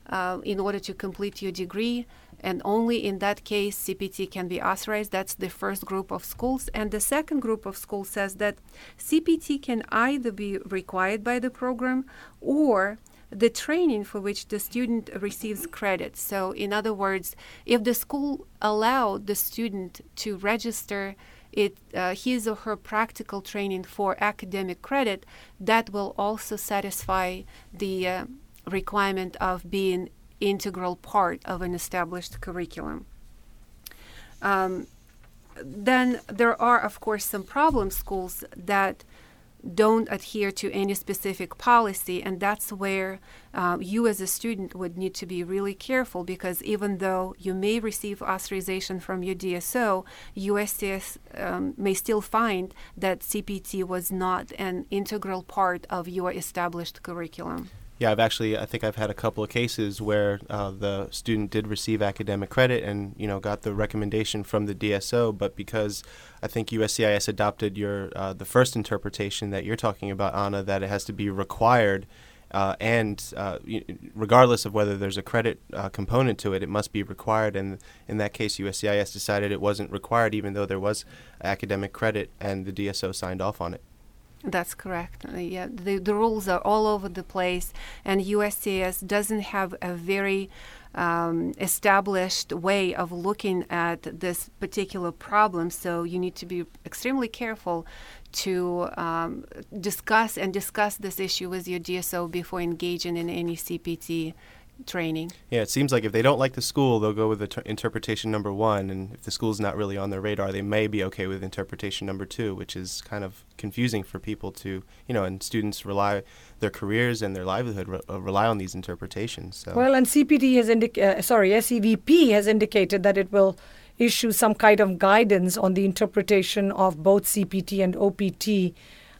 uh, 0.10 0.40
in 0.44 0.60
order 0.60 0.80
to 0.80 0.94
complete 0.94 1.42
your 1.42 1.52
degree, 1.52 2.06
and 2.40 2.62
only 2.66 2.98
in 3.04 3.20
that 3.20 3.44
case 3.44 3.76
CPT 3.86 4.30
can 4.30 4.48
be 4.48 4.62
authorized. 4.62 5.12
That's 5.12 5.34
the 5.34 5.50
first 5.50 5.86
group 5.86 6.12
of 6.12 6.24
schools. 6.24 6.70
And 6.74 6.92
the 6.92 7.00
second 7.00 7.40
group 7.40 7.66
of 7.66 7.78
schools 7.78 8.10
says 8.10 8.36
that 8.36 8.58
CPT 9.00 9.62
can 9.62 9.82
either 9.92 10.32
be 10.32 10.58
required 10.60 11.24
by 11.24 11.40
the 11.40 11.50
program 11.50 12.06
or 12.42 13.00
the 13.30 13.50
training 13.50 14.04
for 14.04 14.22
which 14.22 14.48
the 14.48 14.60
student 14.60 15.10
receives 15.20 15.68
credit. 15.68 16.16
So, 16.16 16.52
in 16.52 16.72
other 16.72 16.94
words, 16.94 17.36
if 17.66 17.84
the 17.84 17.94
school 17.94 18.48
allowed 18.62 19.28
the 19.28 19.36
student 19.36 20.02
to 20.18 20.38
register 20.38 21.16
it, 21.52 21.78
uh, 21.94 22.14
his 22.14 22.48
or 22.48 22.56
her 22.56 22.76
practical 22.76 23.42
training 23.42 23.84
for 23.84 24.18
academic 24.20 24.82
credit, 24.82 25.26
that 25.60 25.90
will 25.92 26.14
also 26.18 26.56
satisfy 26.56 27.42
the 27.74 28.08
uh, 28.08 28.26
requirement 28.68 29.36
of 29.38 29.70
being 29.70 30.10
integral 30.40 30.96
part 30.98 31.42
of 31.46 31.62
an 31.62 31.74
established 31.74 32.42
curriculum. 32.42 33.06
Um, 34.42 34.88
then 35.64 36.20
there 36.28 36.62
are, 36.62 36.80
of 36.80 37.00
course, 37.00 37.26
some 37.26 37.44
problem 37.44 37.90
schools 37.90 38.44
that 38.56 39.06
don't 39.74 40.08
adhere 40.12 40.52
to 40.52 40.72
any 40.72 40.94
specific 40.94 41.58
policy, 41.58 42.22
and 42.22 42.40
that's 42.40 42.72
where 42.72 43.20
uh, 43.54 43.78
you 43.80 44.08
as 44.08 44.22
a 44.22 44.28
student 44.28 44.76
would 44.76 44.98
need 44.98 45.14
to 45.16 45.26
be 45.26 45.44
really 45.44 45.74
careful 45.74 46.24
because 46.24 46.62
even 46.64 47.00
though 47.00 47.34
you 47.38 47.54
may 47.54 47.80
receive 47.80 48.22
authorization 48.22 49.00
from 49.00 49.24
your 49.24 49.36
DSO, 49.36 50.06
USCIS 50.38 51.18
um, 51.36 51.74
may 51.78 51.94
still 51.94 52.22
find 52.22 52.74
that 52.96 53.22
CPT 53.22 53.84
was 53.84 54.12
not 54.12 54.52
an 54.58 54.86
integral 54.92 55.44
part 55.44 55.88
of 55.90 56.08
your 56.08 56.32
established 56.32 57.02
curriculum. 57.02 57.70
Yeah, 57.98 58.12
I've 58.12 58.20
actually 58.20 58.58
I 58.58 58.66
think 58.66 58.84
I've 58.84 58.98
had 58.98 59.10
a 59.10 59.14
couple 59.14 59.42
of 59.42 59.50
cases 59.50 60.02
where 60.02 60.42
uh, 60.50 60.72
the 60.72 61.10
student 61.12 61.50
did 61.50 61.68
receive 61.68 62.02
academic 62.02 62.50
credit 62.50 62.84
and 62.84 63.16
you 63.18 63.26
know 63.26 63.40
got 63.40 63.62
the 63.62 63.74
recommendation 63.74 64.44
from 64.44 64.66
the 64.66 64.76
DSO, 64.76 65.36
but 65.38 65.56
because 65.56 66.04
I 66.44 66.48
think 66.48 66.70
USCIS 66.70 67.30
adopted 67.30 67.78
your 67.78 68.12
uh, 68.14 68.34
the 68.34 68.44
first 68.44 68.76
interpretation 68.76 69.50
that 69.52 69.64
you're 69.64 69.78
talking 69.78 70.12
about, 70.12 70.36
Anna, 70.36 70.62
that 70.64 70.84
it 70.84 70.90
has 70.90 71.06
to 71.06 71.14
be 71.14 71.30
required. 71.30 72.06
Uh, 72.52 72.76
and 72.80 73.34
uh, 73.36 73.60
regardless 74.14 74.66
of 74.66 74.74
whether 74.74 74.96
there's 74.96 75.18
a 75.18 75.24
credit 75.24 75.60
uh, 75.74 75.90
component 75.90 76.38
to 76.40 76.54
it, 76.54 76.64
it 76.64 76.70
must 76.70 76.94
be 76.94 77.02
required. 77.02 77.56
And 77.56 77.80
in 78.08 78.18
that 78.18 78.34
case, 78.34 78.58
USCIS 78.58 79.12
decided 79.12 79.52
it 79.52 79.60
wasn't 79.60 79.92
required, 79.92 80.36
even 80.36 80.54
though 80.54 80.66
there 80.66 80.80
was 80.80 81.06
academic 81.44 81.92
credit, 81.92 82.30
and 82.40 82.66
the 82.66 82.72
DSO 82.72 83.14
signed 83.16 83.42
off 83.42 83.60
on 83.60 83.74
it. 83.74 83.82
That's 84.48 84.76
correct. 84.76 85.26
Uh, 85.26 85.38
yeah, 85.38 85.68
the, 85.72 85.98
the 85.98 86.14
rules 86.14 86.48
are 86.48 86.60
all 86.60 86.86
over 86.86 87.10
the 87.10 87.24
place, 87.24 87.74
and 88.04 88.22
USCIS 88.22 89.06
doesn't 89.06 89.42
have 89.42 89.74
a 89.82 89.94
very 89.94 90.52
um, 90.94 91.54
established 91.60 92.54
way 92.54 92.94
of 92.94 93.12
looking 93.12 93.66
at 93.70 94.04
this 94.04 94.50
particular 94.60 95.12
problem. 95.12 95.70
So 95.70 96.04
you 96.04 96.20
need 96.20 96.36
to 96.36 96.46
be 96.46 96.66
extremely 96.86 97.28
careful 97.28 97.86
to 98.34 98.90
um, 98.98 99.46
discuss 99.80 100.38
and 100.38 100.54
discuss 100.54 100.98
this 100.98 101.20
issue 101.20 101.50
with 101.50 101.68
your 101.68 101.80
DSO 101.80 102.30
before 102.30 102.62
engaging 102.62 103.18
in 103.18 103.30
any 103.30 103.56
CPT 103.56 104.34
training. 104.86 105.32
Yeah, 105.50 105.62
it 105.62 105.70
seems 105.70 105.92
like 105.92 106.04
if 106.04 106.12
they 106.12 106.22
don't 106.22 106.40
like 106.40 106.54
the 106.54 106.62
school, 106.62 107.00
they'll 107.00 107.14
go 107.14 107.30
with 107.30 107.40
the 107.40 107.48
ter- 107.48 107.62
interpretation 107.62 108.32
number 108.32 108.52
one, 108.52 108.90
and 108.90 109.14
if 109.14 109.24
the 109.24 109.32
school's 109.32 109.60
not 109.60 109.76
really 109.76 109.98
on 109.98 110.10
their 110.10 110.22
radar, 110.22 110.52
they 110.52 110.62
may 110.62 110.88
be 110.88 111.04
okay 111.06 111.28
with 111.28 111.44
interpretation 111.44 112.06
number 112.06 112.26
two, 112.26 112.54
which 112.54 112.76
is 112.76 113.02
kind 113.02 113.24
of 113.24 113.44
confusing 113.58 114.04
for 114.04 114.20
people 114.20 114.52
to, 114.52 114.84
you 115.08 115.14
know, 115.14 115.24
and 115.24 115.42
students 115.42 115.86
rely 115.86 116.24
their 116.60 116.70
careers 116.70 117.22
and 117.22 117.36
their 117.36 117.46
livelihood 117.46 117.88
re- 117.88 118.02
uh, 118.10 118.20
rely 118.20 118.48
on 118.48 118.58
these 118.58 118.76
interpretations. 118.76 119.58
So. 119.58 119.74
Well, 119.74 119.96
and 119.96 120.06
CPD 120.06 120.56
has 120.58 120.70
indicated, 120.70 121.20
uh, 121.20 121.22
sorry, 121.22 121.50
SEVP 121.52 122.32
has 122.32 122.48
indicated 122.48 123.04
that 123.04 123.18
it 123.18 123.32
will 123.32 123.58
issue 123.98 124.32
some 124.32 124.54
kind 124.54 124.80
of 124.80 125.00
guidance 125.00 125.58
on 125.58 125.74
the 125.74 125.86
interpretation 125.86 126.72
of 126.72 127.02
both 127.02 127.24
CPT 127.24 127.84
and 127.84 127.96
OPT. 127.96 128.76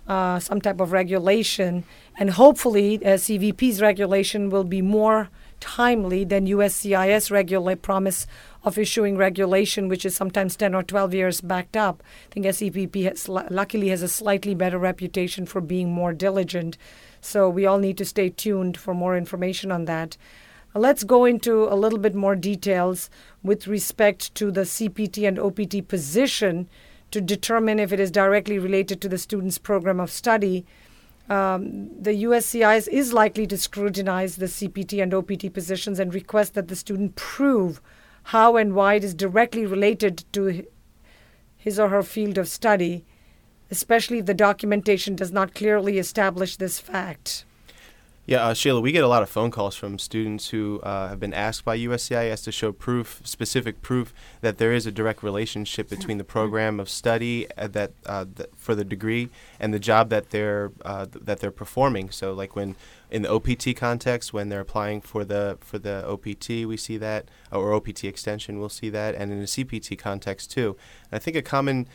Uh, 0.08 0.40
some 0.40 0.62
type 0.62 0.80
of 0.80 0.92
regulation, 0.92 1.84
and 2.20 2.30
hopefully, 2.30 3.04
uh, 3.04 3.18
SEVP's 3.18 3.82
regulation 3.82 4.52
will 4.52 4.64
be 4.64 4.80
more 4.80 5.30
timely 5.60 6.24
than 6.24 6.48
USCIS 6.48 7.32
regula- 7.32 7.76
promise 7.76 8.28
of 8.64 8.78
issuing 8.78 9.18
regulation, 9.18 9.88
which 9.88 10.06
is 10.06 10.16
sometimes 10.16 10.56
10 10.56 10.74
or 10.74 10.84
12 10.84 11.14
years 11.14 11.42
backed 11.42 11.78
up. 11.78 12.04
I 12.30 12.34
think 12.34 12.46
SEVP 12.46 13.04
has, 13.04 13.30
luckily 13.30 13.90
has 13.90 14.02
a 14.02 14.08
slightly 14.08 14.56
better 14.56 14.78
reputation 14.78 15.46
for 15.46 15.62
being 15.62 15.92
more 15.92 16.14
diligent. 16.14 16.78
So 17.22 17.50
we 17.50 17.66
all 17.66 17.80
need 17.80 17.98
to 17.98 18.06
stay 18.06 18.30
tuned 18.30 18.78
for 18.78 18.94
more 18.94 19.18
information 19.18 19.72
on 19.72 19.86
that. 19.86 20.18
Let's 20.74 21.04
go 21.06 21.24
into 21.24 21.64
a 21.64 21.76
little 21.76 22.00
bit 22.00 22.16
more 22.16 22.36
details 22.36 23.10
with 23.42 23.66
respect 23.66 24.36
to 24.36 24.52
the 24.52 24.62
CPT 24.62 25.26
and 25.28 25.40
OPT 25.40 25.88
position 25.88 26.68
to 27.12 27.22
determine 27.22 27.80
if 27.80 27.94
it 27.94 28.00
is 28.00 28.12
directly 28.12 28.60
related 28.60 29.00
to 29.00 29.08
the 29.08 29.18
student's 29.18 29.58
program 29.58 30.02
of 30.02 30.12
study 30.12 30.66
um, 31.30 31.90
the 32.02 32.24
USCIS 32.24 32.88
is 32.88 33.14
likely 33.14 33.48
to 33.48 33.58
scrutinize 33.58 34.36
the 34.36 34.46
CPT 34.46 35.02
and 35.02 35.14
OPT 35.14 35.52
positions 35.54 36.00
and 36.00 36.14
request 36.14 36.54
that 36.54 36.68
the 36.68 36.76
student 36.76 37.16
prove 37.16 37.82
how 38.24 38.58
and 38.58 38.74
why 38.74 38.96
it 38.96 39.04
is 39.04 39.14
directly 39.14 39.66
related 39.66 40.24
to 40.34 40.66
his 41.58 41.80
or 41.80 41.90
her 41.90 42.04
field 42.04 42.38
of 42.38 42.48
study, 42.48 43.06
especially 43.72 44.20
if 44.20 44.26
the 44.26 44.34
documentation 44.34 45.16
does 45.16 45.32
not 45.32 45.56
clearly 45.56 45.98
establish 45.98 46.58
this 46.58 46.80
fact. 46.80 47.46
Yeah, 48.28 48.44
uh, 48.48 48.54
Sheila, 48.56 48.82
we 48.82 48.92
get 48.92 49.04
a 49.04 49.08
lot 49.08 49.22
of 49.22 49.30
phone 49.30 49.52
calls 49.52 49.76
from 49.76 50.00
students 50.00 50.50
who 50.50 50.80
uh, 50.82 51.10
have 51.10 51.20
been 51.20 51.34
asked 51.34 51.64
by 51.64 51.78
USCIS 51.78 52.44
to 52.46 52.52
show 52.52 52.72
proof, 52.72 53.22
specific 53.24 53.84
proof, 53.84 54.16
that 54.42 54.58
there 54.58 54.74
is 54.74 54.88
a 54.88 54.92
direct 54.92 55.22
relationship 55.22 55.88
between 55.90 56.18
the 56.18 56.24
program 56.24 56.80
of 56.80 56.90
study 56.90 57.48
uh, 57.56 57.68
that 57.68 57.92
uh, 58.08 58.26
th- 58.36 58.50
for 58.56 58.74
the 58.74 58.84
degree 58.84 59.30
and 59.60 59.76
the 59.76 59.80
job 59.80 60.10
that 60.10 60.32
they're 60.32 60.72
uh, 60.84 61.06
th- 61.06 61.24
that 61.24 61.40
they're 61.40 61.52
performing. 61.52 62.10
So, 62.10 62.34
like 62.34 62.56
when 62.56 62.76
in 63.12 63.22
the 63.22 63.32
OPT 63.32 63.76
context, 63.76 64.34
when 64.34 64.50
they're 64.50 64.62
applying 64.62 65.02
for 65.02 65.24
the 65.24 65.60
for 65.62 65.78
the 65.78 66.04
OPT, 66.10 66.50
we 66.68 66.78
see 66.78 66.98
that, 66.98 67.30
or 67.52 67.74
OPT 67.74 68.06
extension, 68.06 68.60
we'll 68.60 68.70
see 68.70 68.90
that, 68.90 69.14
and 69.14 69.32
in 69.32 69.40
the 69.40 69.46
CPT 69.46 70.00
context 70.00 70.50
too. 70.50 70.76
And 71.12 71.18
I 71.18 71.20
think 71.20 71.38
a 71.38 71.44
common 71.44 71.88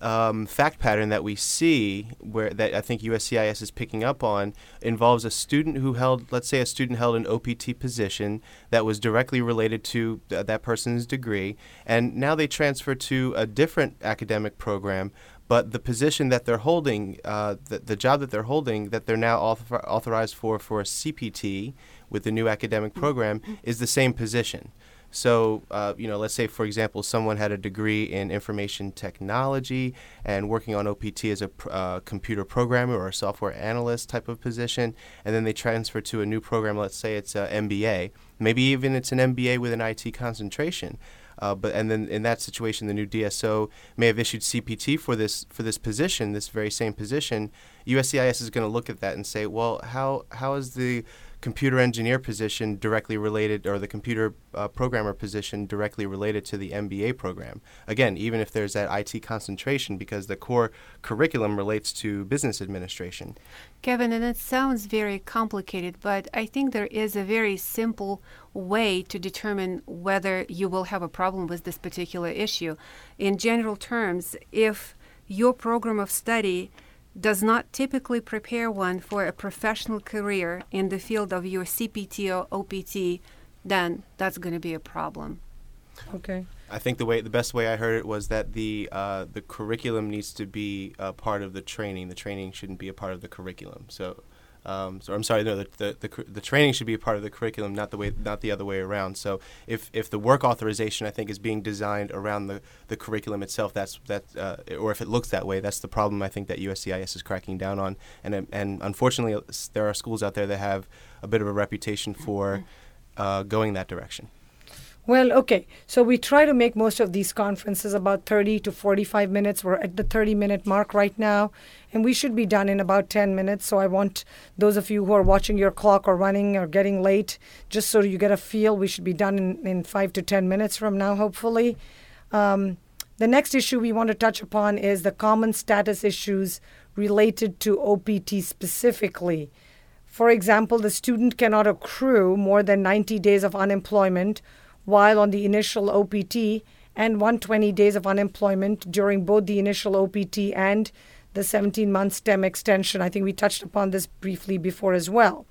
um, 0.00 0.46
fact 0.46 0.78
pattern 0.78 1.08
that 1.08 1.24
we 1.24 1.34
see 1.34 2.08
where 2.20 2.50
that 2.50 2.74
I 2.74 2.80
think 2.80 3.02
USCIS 3.02 3.62
is 3.62 3.70
picking 3.70 4.04
up 4.04 4.22
on 4.22 4.54
involves 4.82 5.24
a 5.24 5.30
student 5.30 5.78
who 5.78 5.94
held, 5.94 6.30
let's 6.30 6.48
say, 6.48 6.60
a 6.60 6.66
student 6.66 6.98
held 6.98 7.16
an 7.16 7.26
OPT 7.26 7.78
position 7.78 8.42
that 8.70 8.84
was 8.84 9.00
directly 9.00 9.40
related 9.40 9.84
to 9.84 10.20
th- 10.28 10.46
that 10.46 10.62
person's 10.62 11.06
degree, 11.06 11.56
and 11.86 12.16
now 12.16 12.34
they 12.34 12.46
transfer 12.46 12.94
to 12.94 13.34
a 13.36 13.46
different 13.46 13.96
academic 14.02 14.58
program. 14.58 15.12
But 15.48 15.70
the 15.70 15.78
position 15.78 16.28
that 16.30 16.44
they're 16.44 16.58
holding, 16.58 17.18
uh, 17.24 17.54
the, 17.68 17.78
the 17.78 17.94
job 17.94 18.18
that 18.20 18.30
they're 18.30 18.42
holding, 18.42 18.88
that 18.90 19.06
they're 19.06 19.16
now 19.16 19.38
author- 19.38 19.86
authorized 19.86 20.34
for 20.34 20.58
for 20.58 20.80
a 20.80 20.84
CPT 20.84 21.74
with 22.10 22.24
the 22.24 22.32
new 22.32 22.48
academic 22.48 22.94
program, 22.94 23.40
is 23.62 23.78
the 23.78 23.86
same 23.86 24.12
position. 24.12 24.72
So, 25.16 25.62
uh, 25.70 25.94
you 25.96 26.08
know, 26.08 26.18
let's 26.18 26.34
say, 26.34 26.46
for 26.46 26.66
example, 26.66 27.02
someone 27.02 27.38
had 27.38 27.50
a 27.50 27.56
degree 27.56 28.04
in 28.04 28.30
information 28.30 28.92
technology 28.92 29.94
and 30.26 30.50
working 30.50 30.74
on 30.74 30.86
OPT 30.86 31.24
as 31.24 31.40
a 31.40 31.50
uh, 31.70 32.00
computer 32.00 32.44
programmer 32.44 32.98
or 32.98 33.08
a 33.08 33.14
software 33.14 33.54
analyst 33.54 34.10
type 34.10 34.28
of 34.28 34.42
position, 34.42 34.94
and 35.24 35.34
then 35.34 35.44
they 35.44 35.54
transfer 35.54 36.02
to 36.02 36.20
a 36.20 36.26
new 36.26 36.38
program. 36.38 36.76
Let's 36.76 36.98
say 36.98 37.16
it's 37.16 37.34
an 37.34 37.66
MBA, 37.66 38.10
maybe 38.38 38.60
even 38.64 38.94
it's 38.94 39.10
an 39.10 39.18
MBA 39.18 39.56
with 39.56 39.72
an 39.72 39.80
IT 39.80 40.12
concentration. 40.12 40.98
Uh, 41.38 41.54
but 41.54 41.74
and 41.74 41.90
then 41.90 42.08
in 42.08 42.22
that 42.22 42.42
situation, 42.42 42.86
the 42.86 42.94
new 42.94 43.06
DSO 43.06 43.70
may 43.96 44.06
have 44.08 44.18
issued 44.18 44.42
CPT 44.42 44.98
for 45.00 45.16
this 45.16 45.46
for 45.48 45.62
this 45.62 45.78
position, 45.78 46.32
this 46.32 46.48
very 46.48 46.70
same 46.70 46.92
position. 46.92 47.50
USCIS 47.86 48.42
is 48.42 48.50
going 48.50 48.66
to 48.66 48.72
look 48.72 48.90
at 48.90 49.00
that 49.00 49.14
and 49.14 49.26
say, 49.26 49.46
well, 49.46 49.80
how 49.82 50.24
how 50.32 50.54
is 50.54 50.74
the 50.74 51.04
computer 51.46 51.78
engineer 51.78 52.18
position 52.18 52.76
directly 52.76 53.16
related, 53.16 53.68
or 53.68 53.78
the 53.78 53.86
computer 53.86 54.34
uh, 54.52 54.66
programmer 54.66 55.12
position 55.12 55.64
directly 55.64 56.04
related 56.04 56.44
to 56.44 56.56
the 56.56 56.72
MBA 56.72 57.16
program. 57.16 57.60
Again, 57.86 58.16
even 58.16 58.40
if 58.40 58.50
there's 58.50 58.72
that 58.72 58.90
IT 58.90 59.20
concentration, 59.20 59.96
because 59.96 60.26
the 60.26 60.34
core 60.34 60.72
curriculum 61.02 61.56
relates 61.56 61.92
to 62.02 62.24
business 62.24 62.60
administration. 62.60 63.38
Kevin, 63.80 64.10
and 64.10 64.24
it 64.24 64.36
sounds 64.36 64.86
very 64.86 65.20
complicated, 65.20 65.98
but 66.00 66.26
I 66.34 66.46
think 66.46 66.72
there 66.72 66.88
is 66.88 67.14
a 67.14 67.22
very 67.22 67.56
simple 67.56 68.20
way 68.52 69.02
to 69.02 69.16
determine 69.16 69.82
whether 69.86 70.46
you 70.48 70.68
will 70.68 70.86
have 70.92 71.02
a 71.02 71.08
problem 71.08 71.46
with 71.46 71.62
this 71.62 71.78
particular 71.78 72.30
issue. 72.30 72.74
In 73.20 73.38
general 73.38 73.76
terms, 73.76 74.34
if 74.50 74.96
your 75.28 75.52
program 75.52 76.00
of 76.00 76.10
study 76.10 76.72
does 77.18 77.42
not 77.42 77.72
typically 77.72 78.20
prepare 78.20 78.70
one 78.70 79.00
for 79.00 79.24
a 79.26 79.32
professional 79.32 80.00
career 80.00 80.62
in 80.70 80.88
the 80.90 80.98
field 80.98 81.32
of 81.32 81.46
your 81.46 81.64
CPT 81.64 82.30
or 82.30 82.46
OPT, 82.52 83.20
then 83.64 84.02
that's 84.16 84.38
going 84.38 84.52
to 84.52 84.60
be 84.60 84.74
a 84.74 84.80
problem. 84.80 85.40
Okay. 86.14 86.46
I 86.70 86.78
think 86.78 86.98
the 86.98 87.06
way 87.06 87.20
the 87.20 87.30
best 87.30 87.54
way 87.54 87.68
I 87.68 87.76
heard 87.76 87.96
it 87.96 88.04
was 88.04 88.28
that 88.28 88.52
the 88.52 88.88
uh, 88.92 89.26
the 89.32 89.40
curriculum 89.40 90.10
needs 90.10 90.32
to 90.34 90.46
be 90.46 90.94
a 90.98 91.12
part 91.12 91.42
of 91.42 91.52
the 91.52 91.62
training. 91.62 92.08
The 92.08 92.14
training 92.14 92.52
shouldn't 92.52 92.78
be 92.78 92.88
a 92.88 92.92
part 92.92 93.12
of 93.12 93.22
the 93.22 93.28
curriculum. 93.28 93.86
So 93.88 94.22
um, 94.66 95.00
so 95.00 95.14
I'm 95.14 95.22
sorry, 95.22 95.44
no, 95.44 95.54
the, 95.54 95.68
the, 95.76 95.96
the, 96.00 96.24
the, 96.24 96.40
training 96.40 96.72
should 96.72 96.88
be 96.88 96.94
a 96.94 96.98
part 96.98 97.16
of 97.16 97.22
the 97.22 97.30
curriculum, 97.30 97.72
not 97.72 97.92
the 97.92 97.96
way, 97.96 98.12
not 98.18 98.40
the 98.40 98.50
other 98.50 98.64
way 98.64 98.80
around. 98.80 99.16
So 99.16 99.38
if, 99.68 99.90
if 99.92 100.10
the 100.10 100.18
work 100.18 100.42
authorization 100.42 101.06
I 101.06 101.10
think 101.10 101.30
is 101.30 101.38
being 101.38 101.62
designed 101.62 102.10
around 102.10 102.48
the, 102.48 102.60
the 102.88 102.96
curriculum 102.96 103.44
itself, 103.44 103.72
that's 103.72 104.00
that, 104.06 104.24
uh, 104.36 104.56
or 104.76 104.90
if 104.90 105.00
it 105.00 105.06
looks 105.06 105.28
that 105.30 105.46
way, 105.46 105.60
that's 105.60 105.78
the 105.78 105.88
problem 105.88 106.20
I 106.20 106.28
think 106.28 106.48
that 106.48 106.58
USCIS 106.58 107.14
is 107.14 107.22
cracking 107.22 107.58
down 107.58 107.78
on. 107.78 107.96
And 108.24 108.48
and 108.50 108.82
unfortunately, 108.82 109.40
there 109.72 109.88
are 109.88 109.94
schools 109.94 110.22
out 110.22 110.34
there 110.34 110.48
that 110.48 110.58
have 110.58 110.88
a 111.22 111.28
bit 111.28 111.40
of 111.40 111.46
a 111.46 111.52
reputation 111.52 112.12
for 112.12 112.64
uh, 113.16 113.44
going 113.44 113.74
that 113.74 113.86
direction. 113.86 114.28
Well, 115.06 115.32
okay. 115.32 115.68
So 115.86 116.02
we 116.02 116.18
try 116.18 116.44
to 116.44 116.52
make 116.52 116.74
most 116.74 116.98
of 116.98 117.12
these 117.12 117.32
conferences 117.32 117.94
about 117.94 118.26
30 118.26 118.58
to 118.60 118.72
45 118.72 119.30
minutes. 119.30 119.62
We're 119.62 119.74
at 119.74 119.96
the 119.96 120.02
30 120.02 120.34
minute 120.34 120.66
mark 120.66 120.94
right 120.94 121.16
now, 121.16 121.52
and 121.92 122.04
we 122.04 122.12
should 122.12 122.34
be 122.34 122.44
done 122.44 122.68
in 122.68 122.80
about 122.80 123.08
10 123.08 123.32
minutes. 123.36 123.66
So 123.66 123.78
I 123.78 123.86
want 123.86 124.24
those 124.58 124.76
of 124.76 124.90
you 124.90 125.04
who 125.04 125.12
are 125.12 125.22
watching 125.22 125.58
your 125.58 125.70
clock 125.70 126.08
or 126.08 126.16
running 126.16 126.56
or 126.56 126.66
getting 126.66 127.02
late, 127.02 127.38
just 127.68 127.88
so 127.88 128.00
you 128.00 128.18
get 128.18 128.32
a 128.32 128.36
feel, 128.36 128.76
we 128.76 128.88
should 128.88 129.04
be 129.04 129.12
done 129.12 129.38
in, 129.38 129.64
in 129.64 129.84
five 129.84 130.12
to 130.14 130.22
10 130.22 130.48
minutes 130.48 130.76
from 130.76 130.98
now, 130.98 131.14
hopefully. 131.14 131.76
Um, 132.32 132.76
the 133.18 133.28
next 133.28 133.54
issue 133.54 133.78
we 133.78 133.92
want 133.92 134.08
to 134.08 134.14
touch 134.14 134.42
upon 134.42 134.76
is 134.76 135.02
the 135.02 135.12
common 135.12 135.52
status 135.52 136.02
issues 136.02 136.60
related 136.96 137.60
to 137.60 137.80
OPT 137.80 138.42
specifically. 138.42 139.50
For 140.04 140.30
example, 140.30 140.78
the 140.78 140.90
student 140.90 141.38
cannot 141.38 141.66
accrue 141.66 142.36
more 142.36 142.64
than 142.64 142.82
90 142.82 143.20
days 143.20 143.44
of 143.44 143.54
unemployment 143.54 144.42
while 144.86 145.20
on 145.20 145.30
the 145.30 145.44
initial 145.44 145.90
OPT 145.90 146.62
and 146.96 147.20
120 147.20 147.70
days 147.72 147.94
of 147.94 148.06
unemployment 148.06 148.90
during 148.90 149.26
both 149.26 149.44
the 149.44 149.58
initial 149.58 149.94
OPT 149.94 150.38
and 150.54 150.90
the 151.34 151.44
17 151.44 151.92
month 151.92 152.14
STEM 152.14 152.42
extension. 152.42 153.02
I 153.02 153.10
think 153.10 153.24
we 153.24 153.34
touched 153.34 153.62
upon 153.62 153.90
this 153.90 154.06
briefly 154.06 154.56
before 154.56 154.94
as 154.94 155.10
well. 155.10 155.44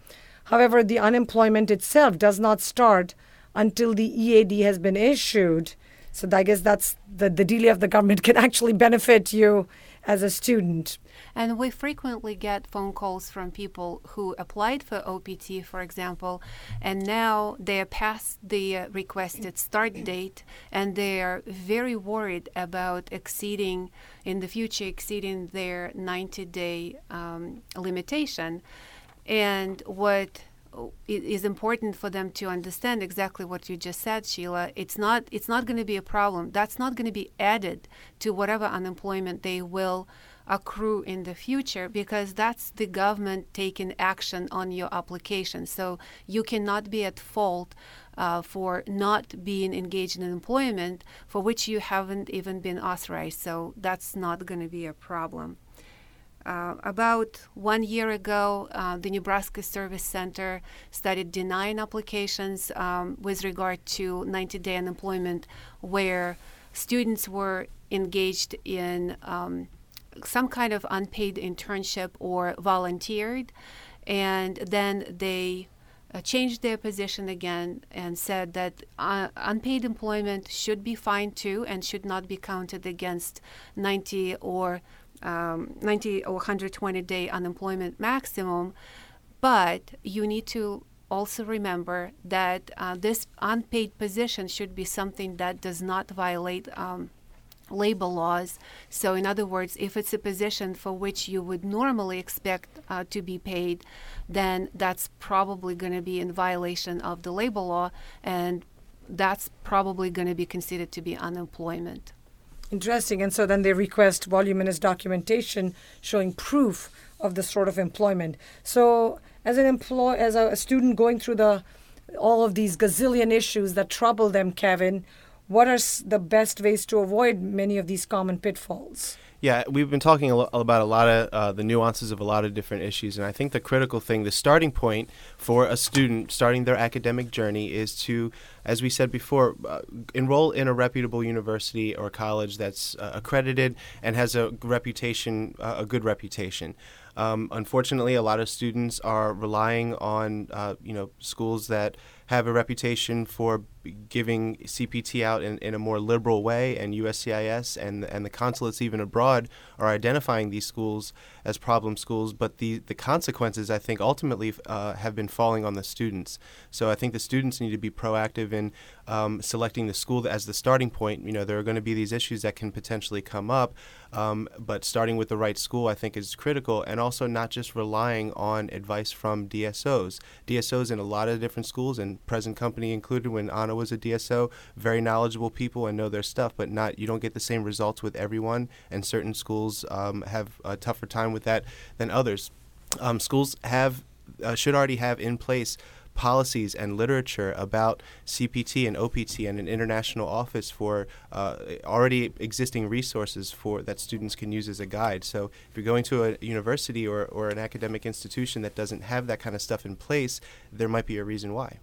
However, 0.45 0.84
the 0.84 1.00
unemployment 1.00 1.69
itself 1.69 2.17
does 2.17 2.39
not 2.39 2.62
start 2.62 3.13
until 3.54 3.93
the 3.93 4.04
EAD 4.04 4.52
has 4.62 4.80
been 4.80 4.98
issued. 4.98 5.76
So 6.12 6.28
I 6.32 6.43
guess 6.43 6.62
that's 6.62 6.95
the, 7.13 7.30
the 7.30 7.45
delay 7.45 7.67
of 7.67 7.80
the 7.80 7.88
government 7.88 8.24
can 8.28 8.38
actually 8.38 8.74
benefit 8.74 9.32
you 9.32 9.67
as 10.06 10.22
a 10.24 10.30
student. 10.30 10.98
And 11.34 11.58
we 11.58 11.70
frequently 11.70 12.36
get 12.36 12.68
phone 12.68 12.94
calls 12.94 13.30
from 13.30 13.52
people 13.52 14.02
who 14.10 14.36
applied 14.38 14.84
for 14.84 15.08
OPT, 15.08 15.65
for 15.65 15.82
example, 15.82 16.41
and 16.82 17.06
now 17.06 17.56
they 17.60 17.80
are 17.82 17.86
past 17.86 18.38
the 18.44 18.88
requested 18.91 19.58
start 19.58 20.04
date 20.04 20.44
and 20.72 20.96
they 20.96 21.22
are 21.22 21.41
very 21.46 21.96
worried 21.96 22.50
about 22.56 23.10
exceeding, 23.12 23.89
in 24.24 24.39
the 24.39 24.48
future, 24.48 24.86
exceeding 24.86 25.48
their 25.48 25.91
90 25.96 26.46
day 26.46 26.96
um, 27.10 27.62
limitation. 27.76 28.62
And 29.26 29.82
what 29.86 30.41
it 31.08 31.24
is 31.24 31.46
important 31.46 31.96
for 31.96 32.10
them 32.10 32.32
to 32.32 32.48
understand 32.48 33.02
exactly 33.02 33.46
what 33.46 33.70
you 33.70 33.78
just 33.78 34.02
said, 34.02 34.26
Sheila. 34.26 34.72
It's 34.76 34.98
not 34.98 35.28
it's 35.32 35.48
not 35.48 35.66
going 35.66 35.78
to 35.78 35.86
be 35.86 35.98
a 35.98 36.02
problem. 36.02 36.52
That's 36.52 36.80
not 36.80 36.96
going 36.96 37.06
to 37.06 37.12
be 37.12 37.32
added 37.40 37.88
to 38.20 38.34
whatever 38.34 38.66
unemployment 38.66 39.44
they 39.44 39.62
will 39.62 40.08
accrue 40.48 41.02
in 41.04 41.24
the 41.24 41.34
future 41.34 41.90
because 41.90 42.34
that's 42.34 42.70
the 42.72 42.86
government 42.86 43.54
taking 43.54 43.94
action 43.98 44.48
on 44.52 44.72
your 44.72 44.90
application. 44.92 45.66
So 45.66 45.98
you 46.28 46.44
cannot 46.44 46.90
be 46.90 47.04
at 47.04 47.20
fault 47.20 47.74
uh, 48.18 48.42
for 48.42 48.84
not 48.88 49.44
being 49.44 49.74
engaged 49.74 50.18
in 50.18 50.24
employment 50.24 51.04
for 51.28 51.42
which 51.42 51.68
you 51.68 51.80
haven't 51.80 52.30
even 52.30 52.60
been 52.60 52.80
authorized. 52.80 53.40
So 53.40 53.74
that's 53.76 54.16
not 54.16 54.46
going 54.46 54.62
to 54.62 54.70
be 54.70 54.86
a 54.86 54.94
problem. 54.94 55.58
Uh, 56.45 56.75
about 56.84 57.41
one 57.55 57.81
year 57.81 58.12
ago, 58.12 58.67
uh, 58.71 58.97
the 58.97 59.10
Nebraska 59.10 59.63
Service 59.63 60.03
Center 60.03 60.62
started 60.91 61.31
denying 61.31 61.79
applications 61.79 62.71
um, 62.75 63.17
with 63.19 63.43
regard 63.43 63.84
to 63.88 64.23
90 64.25 64.60
day 64.60 64.75
unemployment 64.77 65.47
where 65.81 66.38
students 66.71 67.27
were 67.27 67.65
engaged 67.89 68.55
in 68.63 69.17
um, 69.23 69.67
some 70.23 70.47
kind 70.47 70.71
of 70.71 70.86
unpaid 70.91 71.38
internship 71.38 72.12
or 72.19 72.53
volunteered, 72.60 73.51
and 74.05 74.58
then 74.58 75.03
they 75.10 75.67
uh, 76.13 76.21
changed 76.21 76.62
their 76.62 76.77
position 76.77 77.27
again 77.27 77.84
and 77.91 78.17
said 78.17 78.53
that 78.53 78.84
uh, 78.99 79.29
unpaid 79.36 79.84
employment 79.84 80.47
should 80.49 80.84
be 80.84 80.95
fine 80.95 81.31
too 81.31 81.65
and 81.67 81.84
should 81.84 82.05
not 82.05 82.27
be 82.27 82.38
counted 82.38 82.86
against 82.86 83.41
90 83.75 84.36
or 84.36 84.81
um, 85.23 85.75
90 85.82 86.25
or 86.25 86.36
120 86.36 87.01
day 87.01 87.30
unemployment 87.30 87.99
maximum. 87.99 88.73
But 89.41 89.91
you 90.04 90.25
need 90.25 90.45
to 90.47 90.86
also 91.10 91.45
remember 91.45 92.12
that 92.23 92.71
uh, 92.78 92.95
this 92.99 93.28
unpaid 93.39 93.97
position 93.97 94.47
should 94.47 94.73
be 94.73 94.84
something 94.84 95.38
that 95.38 95.62
does 95.62 95.82
not 95.82 96.10
violate 96.10 96.67
um, 96.78 97.10
labor 97.69 98.06
laws. 98.06 98.60
So, 98.89 99.13
in 99.13 99.25
other 99.25 99.45
words, 99.45 99.78
if 99.80 99.97
it's 99.97 100.13
a 100.13 100.19
position 100.19 100.73
for 100.73 100.93
which 100.93 101.28
you 101.28 101.41
would 101.41 101.63
normally 101.63 102.19
expect 102.19 102.80
uh, 102.89 103.04
to 103.10 103.21
be 103.21 103.38
paid, 103.38 103.84
then 104.28 104.69
that's 104.73 105.10
probably 105.19 105.75
going 105.75 105.93
to 105.93 106.01
be 106.01 106.19
in 106.19 106.32
violation 106.32 107.01
of 107.01 107.23
the 107.23 107.32
labor 107.32 107.62
law, 107.62 107.91
and 108.23 108.65
that's 109.08 109.49
probably 109.63 110.10
going 110.10 110.28
to 110.28 110.36
be 110.36 110.45
considered 110.45 110.91
to 110.91 111.01
be 111.01 111.15
unemployment. 111.15 112.13
Interesting. 112.76 113.22
And 113.22 113.34
so 113.34 113.46
then 113.46 113.62
they 113.62 113.72
request 113.72 114.26
voluminous 114.26 114.80
documentation 114.80 115.74
showing 116.02 116.34
proof 116.34 116.90
of 117.22 117.36
the 117.36 117.42
sort 117.42 117.70
of 117.70 117.80
employment. 117.80 118.36
So 118.64 119.22
as 119.46 119.58
an 119.58 119.66
employee, 119.66 120.20
as 120.20 120.36
a, 120.36 120.48
a 120.48 120.58
student 120.58 120.98
going 120.98 121.22
through 121.22 121.36
the 121.36 121.64
all 122.20 122.44
of 122.44 122.54
these 122.54 122.76
gazillion 122.76 123.32
issues 123.32 123.76
that 123.76 123.90
trouble 123.90 124.30
them, 124.30 124.52
Kevin, 124.52 125.06
what 125.48 125.70
are 125.70 125.78
the 126.06 126.20
best 126.20 126.60
ways 126.60 126.86
to 126.88 127.00
avoid 127.00 127.40
many 127.42 127.78
of 127.78 127.88
these 127.88 128.06
common 128.06 128.40
pitfalls? 128.40 129.18
Yeah, 129.45 129.63
we've 129.69 129.91
been 129.91 129.99
talking 129.99 130.31
a 130.31 130.36
lo- 130.38 130.49
about 130.53 130.81
a 130.81 130.86
lot 130.86 131.08
of 131.08 131.29
uh, 131.31 131.51
the 131.51 131.63
nuances 131.63 132.10
of 132.10 132.19
a 132.19 132.23
lot 132.23 132.45
of 132.45 132.55
different 132.55 132.81
issues, 132.81 133.15
and 133.19 133.27
I 133.27 133.31
think 133.31 133.51
the 133.51 133.60
critical 133.60 133.99
thing, 133.99 134.23
the 134.23 134.31
starting 134.31 134.71
point 134.71 135.12
for 135.38 135.67
a 135.67 135.77
student 135.77 136.31
starting 136.31 136.63
their 136.63 136.75
academic 136.75 137.29
journey, 137.29 137.71
is 137.71 137.95
to, 138.05 138.31
as 138.65 138.81
we 138.81 138.89
said 138.89 139.12
before, 139.12 139.53
uh, 139.69 139.81
enroll 140.15 140.49
in 140.49 140.67
a 140.67 140.73
reputable 140.73 141.23
university 141.23 141.95
or 141.95 142.10
college 142.10 142.58
that's 142.58 142.95
uh, 142.95 143.12
accredited 143.13 143.75
and 144.01 144.15
has 144.15 144.34
a 144.34 144.49
reputation, 144.63 145.53
uh, 145.60 145.75
a 145.77 145.86
good 145.86 146.03
reputation. 146.03 146.73
Um, 147.15 147.47
unfortunately, 147.51 148.15
a 148.15 148.23
lot 148.23 148.39
of 148.39 148.49
students 148.49 148.99
are 149.01 149.31
relying 149.31 149.93
on, 149.97 150.47
uh, 150.49 150.73
you 150.84 150.93
know, 150.93 151.12
schools 151.19 151.67
that 151.67 151.97
have 152.28 152.48
a 152.48 152.52
reputation 152.52 153.26
for 153.26 153.64
giving 154.10 154.56
CPT 154.58 155.24
out 155.24 155.44
in, 155.44 155.58
in 155.60 155.74
a 155.74 155.80
more 155.80 156.00
liberal 156.00 156.44
way, 156.44 156.78
and 156.78 156.94
USCIS 156.94 157.78
and 157.78 158.04
and 158.06 158.26
the 158.26 158.30
consulates 158.30 158.82
even 158.82 159.00
abroad 159.00 159.48
are 159.78 159.88
identifying 159.88 160.50
these 160.50 160.66
schools 160.66 161.14
as 161.44 161.58
problem 161.58 161.98
schools. 161.98 162.34
But 162.34 162.58
the 162.58 162.80
the 162.80 162.96
consequences, 162.96 163.70
I 163.70 163.78
think, 163.78 164.02
ultimately 164.02 164.54
uh, 164.66 164.94
have 164.94 165.16
been 165.16 165.28
falling 165.28 165.66
on 165.66 165.76
the 165.76 165.84
students. 165.84 166.40
So 166.72 166.90
I 166.90 166.96
think 166.96 167.14
the 167.14 167.20
students 167.20 167.62
need 167.62 167.72
to 167.72 167.78
be 167.78 167.92
proactive 167.92 168.52
in 168.52 168.72
um, 169.08 169.42
selecting 169.42 169.88
the 169.88 169.94
school 169.94 170.28
as 170.28 170.46
the 170.46 170.54
starting 170.54 170.90
point. 170.90 171.26
You 171.26 171.32
know, 171.32 171.46
there 171.46 171.60
are 171.60 171.64
going 171.64 171.76
to 171.76 171.82
be 171.82 171.94
these 171.94 172.12
issues 172.12 172.42
that 172.42 172.56
can 172.56 172.72
potentially 172.72 173.22
come 173.22 173.52
up, 173.52 173.76
um, 174.14 174.48
but 174.58 174.84
starting 174.84 175.18
with 175.18 175.30
the 175.30 175.38
right 175.38 175.58
school, 175.58 175.88
I 175.88 175.94
think, 175.94 176.18
is 176.18 176.36
critical, 176.36 176.82
and 176.84 177.00
also 177.00 177.28
not 177.28 177.52
just 177.52 177.76
relying 177.76 178.34
on 178.34 178.70
advice 178.72 179.12
from 179.12 179.48
DSOs. 179.48 180.20
DSOs 180.48 180.92
in 180.92 181.00
a 181.00 181.04
lot 181.04 181.28
of 181.28 181.40
different 181.40 181.68
schools, 181.68 182.00
and 182.00 182.14
present 182.25 182.56
company 182.56 182.93
included 182.93 183.30
when 183.30 183.49
Anna 183.49 183.75
was 183.75 183.91
a 183.91 183.97
DSO, 183.97 184.51
very 184.75 185.01
knowledgeable 185.01 185.49
people 185.49 185.88
and 185.88 185.97
know 185.97 186.10
their 186.10 186.23
stuff, 186.23 186.54
but 186.56 186.69
not 186.69 186.99
you 186.99 187.08
don't 187.08 187.21
get 187.21 187.34
the 187.34 187.39
same 187.39 187.63
results 187.63 188.01
with 188.01 188.15
everyone, 188.15 188.69
and 188.91 189.06
certain 189.06 189.34
schools 189.34 189.86
um, 189.89 190.21
have 190.23 190.60
a 190.63 190.75
tougher 190.75 191.06
time 191.06 191.32
with 191.32 191.43
that 191.43 191.63
than 191.97 192.12
others. 192.12 192.51
Um, 192.99 193.19
schools 193.19 193.56
have 193.63 194.04
uh, 194.43 194.56
should 194.56 194.75
already 194.75 194.97
have 194.97 195.19
in 195.19 195.38
place 195.38 195.78
policies 196.15 196.73
and 196.73 196.97
literature 196.97 197.54
about 197.58 198.01
CPT 198.25 198.88
and 198.88 198.97
OPT 198.97 199.39
and 199.39 199.60
an 199.60 199.67
international 199.67 200.28
office 200.28 200.71
for 200.71 201.08
uh, 201.32 201.58
already 201.84 202.34
existing 202.39 202.89
resources 202.89 203.51
for 203.51 203.84
that 203.84 203.99
students 203.99 204.36
can 204.36 204.51
use 204.51 204.67
as 204.67 204.80
a 204.80 204.86
guide. 204.86 205.23
So 205.23 205.51
if 205.69 205.75
you're 205.78 205.86
going 205.86 206.06
to 206.06 206.23
a 206.23 206.38
university 206.41 207.06
or, 207.08 207.25
or 207.25 207.49
an 207.49 207.60
academic 207.60 208.06
institution 208.06 208.63
that 208.63 208.73
doesn't 208.73 209.04
have 209.04 209.28
that 209.28 209.39
kind 209.39 209.56
of 209.56 209.62
stuff 209.62 209.86
in 209.86 209.95
place, 209.95 210.41
there 210.71 210.88
might 210.88 211.06
be 211.06 211.17
a 211.17 211.23
reason 211.23 211.54
why. 211.54 211.80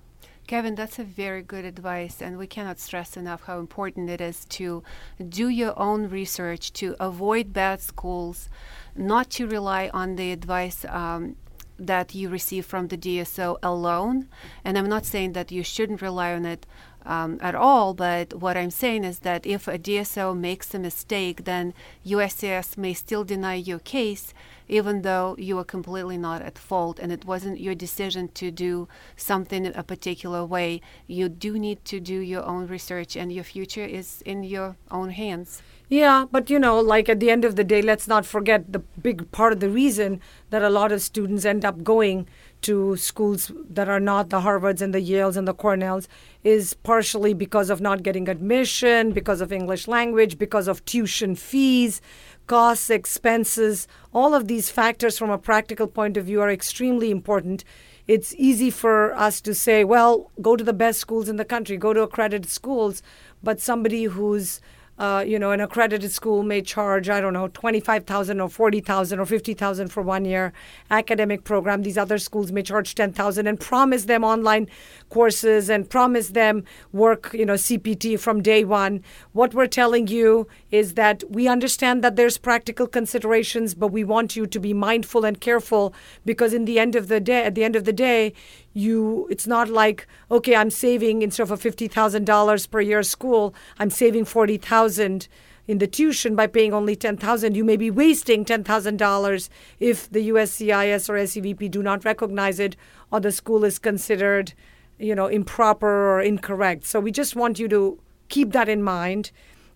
Kevin, 0.46 0.74
that's 0.74 0.98
a 0.98 1.04
very 1.04 1.42
good 1.42 1.64
advice, 1.64 2.20
and 2.20 2.36
we 2.36 2.46
cannot 2.46 2.78
stress 2.78 3.16
enough 3.16 3.44
how 3.44 3.58
important 3.58 4.10
it 4.10 4.20
is 4.20 4.44
to 4.46 4.82
do 5.28 5.48
your 5.48 5.78
own 5.78 6.08
research, 6.08 6.72
to 6.74 6.96
avoid 7.00 7.52
bad 7.52 7.80
schools, 7.80 8.48
not 8.94 9.30
to 9.30 9.46
rely 9.46 9.90
on 9.94 10.16
the 10.16 10.32
advice 10.32 10.84
um, 10.86 11.36
that 11.78 12.14
you 12.14 12.28
receive 12.28 12.66
from 12.66 12.88
the 12.88 12.98
DSO 12.98 13.56
alone. 13.62 14.28
And 14.64 14.76
I'm 14.76 14.88
not 14.88 15.06
saying 15.06 15.32
that 15.32 15.50
you 15.50 15.62
shouldn't 15.62 16.02
rely 16.02 16.32
on 16.32 16.44
it 16.44 16.66
um, 17.04 17.38
at 17.40 17.54
all, 17.54 17.94
but 17.94 18.34
what 18.34 18.56
I'm 18.56 18.70
saying 18.70 19.04
is 19.04 19.20
that 19.20 19.46
if 19.46 19.68
a 19.68 19.78
DSO 19.78 20.36
makes 20.36 20.74
a 20.74 20.78
mistake, 20.78 21.44
then 21.44 21.74
USCIS 22.06 22.76
may 22.76 22.94
still 22.94 23.24
deny 23.24 23.54
your 23.54 23.78
case 23.78 24.34
even 24.72 25.02
though 25.02 25.36
you 25.38 25.56
were 25.56 25.64
completely 25.64 26.16
not 26.16 26.40
at 26.40 26.58
fault 26.58 26.98
and 26.98 27.12
it 27.12 27.26
wasn't 27.26 27.60
your 27.60 27.74
decision 27.74 28.28
to 28.28 28.50
do 28.50 28.88
something 29.16 29.66
in 29.66 29.72
a 29.74 29.82
particular 29.82 30.44
way. 30.46 30.80
You 31.06 31.28
do 31.28 31.58
need 31.58 31.84
to 31.86 32.00
do 32.00 32.14
your 32.14 32.44
own 32.44 32.66
research, 32.66 33.14
and 33.14 33.30
your 33.30 33.44
future 33.44 33.84
is 33.84 34.22
in 34.22 34.44
your 34.44 34.76
own 34.90 35.10
hands. 35.10 35.62
Yeah, 35.88 36.24
but 36.30 36.48
you 36.48 36.58
know, 36.58 36.80
like 36.80 37.10
at 37.10 37.20
the 37.20 37.30
end 37.30 37.44
of 37.44 37.56
the 37.56 37.64
day, 37.64 37.82
let's 37.82 38.08
not 38.08 38.24
forget 38.24 38.72
the 38.72 38.78
big 38.78 39.30
part 39.30 39.52
of 39.52 39.60
the 39.60 39.68
reason 39.68 40.20
that 40.48 40.62
a 40.62 40.70
lot 40.70 40.90
of 40.90 41.02
students 41.02 41.44
end 41.44 41.66
up 41.66 41.84
going 41.84 42.26
to 42.62 42.96
schools 42.96 43.52
that 43.68 43.88
are 43.88 44.00
not 44.00 44.30
the 44.30 44.40
Harvards 44.40 44.80
and 44.80 44.94
the 44.94 45.00
Yales 45.00 45.36
and 45.36 45.46
the 45.46 45.54
Cornells 45.54 46.08
is 46.42 46.74
partially 46.74 47.34
because 47.34 47.70
of 47.70 47.80
not 47.80 48.02
getting 48.02 48.28
admission, 48.28 49.12
because 49.12 49.40
of 49.40 49.52
English 49.52 49.86
language, 49.86 50.38
because 50.38 50.68
of 50.68 50.84
tuition 50.84 51.34
fees 51.34 52.00
costs, 52.46 52.90
expenses, 52.90 53.88
all 54.12 54.34
of 54.34 54.48
these 54.48 54.70
factors 54.70 55.18
from 55.18 55.30
a 55.30 55.38
practical 55.38 55.86
point 55.86 56.16
of 56.16 56.26
view 56.26 56.40
are 56.40 56.50
extremely 56.50 57.10
important. 57.10 57.64
It's 58.08 58.34
easy 58.36 58.70
for 58.70 59.14
us 59.14 59.40
to 59.42 59.54
say, 59.54 59.84
well, 59.84 60.30
go 60.40 60.56
to 60.56 60.64
the 60.64 60.72
best 60.72 61.00
schools 61.00 61.28
in 61.28 61.36
the 61.36 61.44
country, 61.44 61.76
go 61.76 61.92
to 61.92 62.02
accredited 62.02 62.50
schools, 62.50 63.02
but 63.42 63.60
somebody 63.60 64.04
who's 64.04 64.60
uh, 65.02 65.24
you 65.26 65.36
know, 65.36 65.50
an 65.50 65.60
accredited 65.60 66.12
school 66.12 66.44
may 66.44 66.62
charge, 66.62 67.10
I 67.10 67.20
don't 67.20 67.32
know, 67.32 67.48
25,000 67.48 68.40
or 68.40 68.48
40,000 68.48 69.18
or 69.18 69.26
50,000 69.26 69.88
for 69.88 70.00
one 70.00 70.24
year 70.24 70.52
academic 70.92 71.42
program. 71.42 71.82
These 71.82 71.98
other 71.98 72.18
schools 72.18 72.52
may 72.52 72.62
charge 72.62 72.94
10,000 72.94 73.48
and 73.48 73.58
promise 73.58 74.04
them 74.04 74.22
online 74.22 74.68
courses 75.10 75.68
and 75.68 75.90
promise 75.90 76.28
them 76.28 76.62
work, 76.92 77.34
you 77.34 77.44
know, 77.44 77.54
CPT 77.54 78.16
from 78.16 78.42
day 78.42 78.64
one. 78.64 79.02
What 79.32 79.54
we're 79.54 79.66
telling 79.66 80.06
you 80.06 80.46
is 80.70 80.94
that 80.94 81.24
we 81.28 81.48
understand 81.48 82.04
that 82.04 82.14
there's 82.14 82.38
practical 82.38 82.86
considerations, 82.86 83.74
but 83.74 83.88
we 83.88 84.04
want 84.04 84.36
you 84.36 84.46
to 84.46 84.60
be 84.60 84.72
mindful 84.72 85.24
and 85.24 85.40
careful 85.40 85.92
because 86.24 86.54
in 86.54 86.64
the 86.64 86.78
end 86.78 86.94
of 86.94 87.08
the 87.08 87.18
day, 87.18 87.42
at 87.42 87.56
the 87.56 87.64
end 87.64 87.74
of 87.74 87.86
the 87.86 87.92
day, 87.92 88.34
you 88.74 89.26
it's 89.30 89.46
not 89.46 89.68
like 89.68 90.06
okay 90.30 90.56
i'm 90.56 90.70
saving 90.70 91.22
instead 91.22 91.42
of 91.42 91.50
a 91.50 91.56
$50000 91.56 92.70
per 92.70 92.80
year 92.80 93.02
school 93.02 93.54
i'm 93.78 93.90
saving 93.90 94.24
40000 94.24 95.28
in 95.68 95.78
the 95.78 95.86
tuition 95.86 96.34
by 96.34 96.46
paying 96.46 96.72
only 96.72 96.96
10000 96.96 97.54
you 97.54 97.64
may 97.64 97.76
be 97.76 97.90
wasting 97.90 98.44
$10000 98.44 99.48
if 99.78 100.10
the 100.10 100.28
uscis 100.30 101.08
or 101.08 101.14
sevp 101.14 101.70
do 101.70 101.82
not 101.82 102.04
recognize 102.04 102.58
it 102.58 102.76
or 103.10 103.20
the 103.20 103.32
school 103.32 103.64
is 103.64 103.78
considered 103.78 104.54
you 105.02 105.14
know 105.14 105.26
improper 105.26 106.14
or 106.14 106.20
incorrect. 106.20 106.84
So 106.86 107.00
we 107.00 107.10
just 107.10 107.36
want 107.36 107.58
you 107.58 107.68
to 107.68 107.98
keep 108.28 108.52
that 108.52 108.68
in 108.68 108.82
mind 108.82 109.30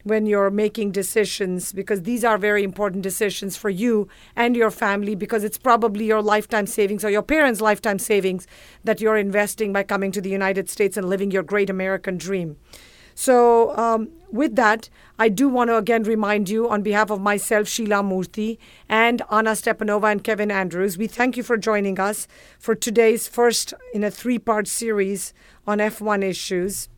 when 0.07 0.25
you're 0.25 0.53
making 0.53 0.93
decisions 0.93 1.73
because 1.73 2.03
these 2.03 2.25
are 2.25 2.39
very 2.39 2.63
important 2.63 3.03
decisions 3.03 3.57
for 3.57 3.71
you 3.71 4.07
and 4.37 4.55
your 4.55 4.71
family 4.71 5.17
because 5.17 5.43
it's 5.43 5.59
probably 5.59 6.05
your 6.05 6.23
lifetime 6.23 6.65
savings 6.65 7.05
or 7.05 7.11
your 7.11 7.23
parents' 7.23 7.61
lifetime 7.61 7.99
savings 7.99 8.47
that 8.85 9.01
you're 9.01 9.17
investing 9.17 9.73
by 9.73 9.83
coming 9.83 10.13
to 10.13 10.21
the 10.21 10.31
United 10.31 10.71
States 10.71 10.97
and 10.97 11.09
living 11.09 11.33
your 11.33 11.43
great 11.43 11.69
American 11.69 12.17
dream. 12.19 12.57
So, 13.17 13.77
um, 13.77 14.11
with 14.31 14.55
that, 14.55 14.91
I 15.19 15.29
do 15.29 15.49
want 15.49 15.71
to 15.71 15.77
again 15.77 16.05
remind 16.05 16.49
you 16.49 16.69
on 16.69 16.83
behalf 16.83 17.11
of 17.11 17.21
myself, 17.21 17.67
Sheila 17.67 18.03
Murthy, 18.03 18.59
and 18.89 19.23
Anna 19.29 19.53
Stepanova 19.53 20.13
and 20.13 20.23
Kevin 20.23 20.53
Andrews, 20.53 20.97
we 20.97 21.09
thank 21.09 21.37
you 21.37 21.43
for 21.43 21.57
joining 21.57 21.99
us 21.99 22.29
for 22.61 22.77
today's 22.77 23.27
first 23.27 23.75
in 23.93 24.05
a 24.05 24.11
three 24.11 24.39
part 24.39 24.69
series 24.69 25.35
on 25.67 25.79
F1 25.79 26.23
issues. 26.23 26.89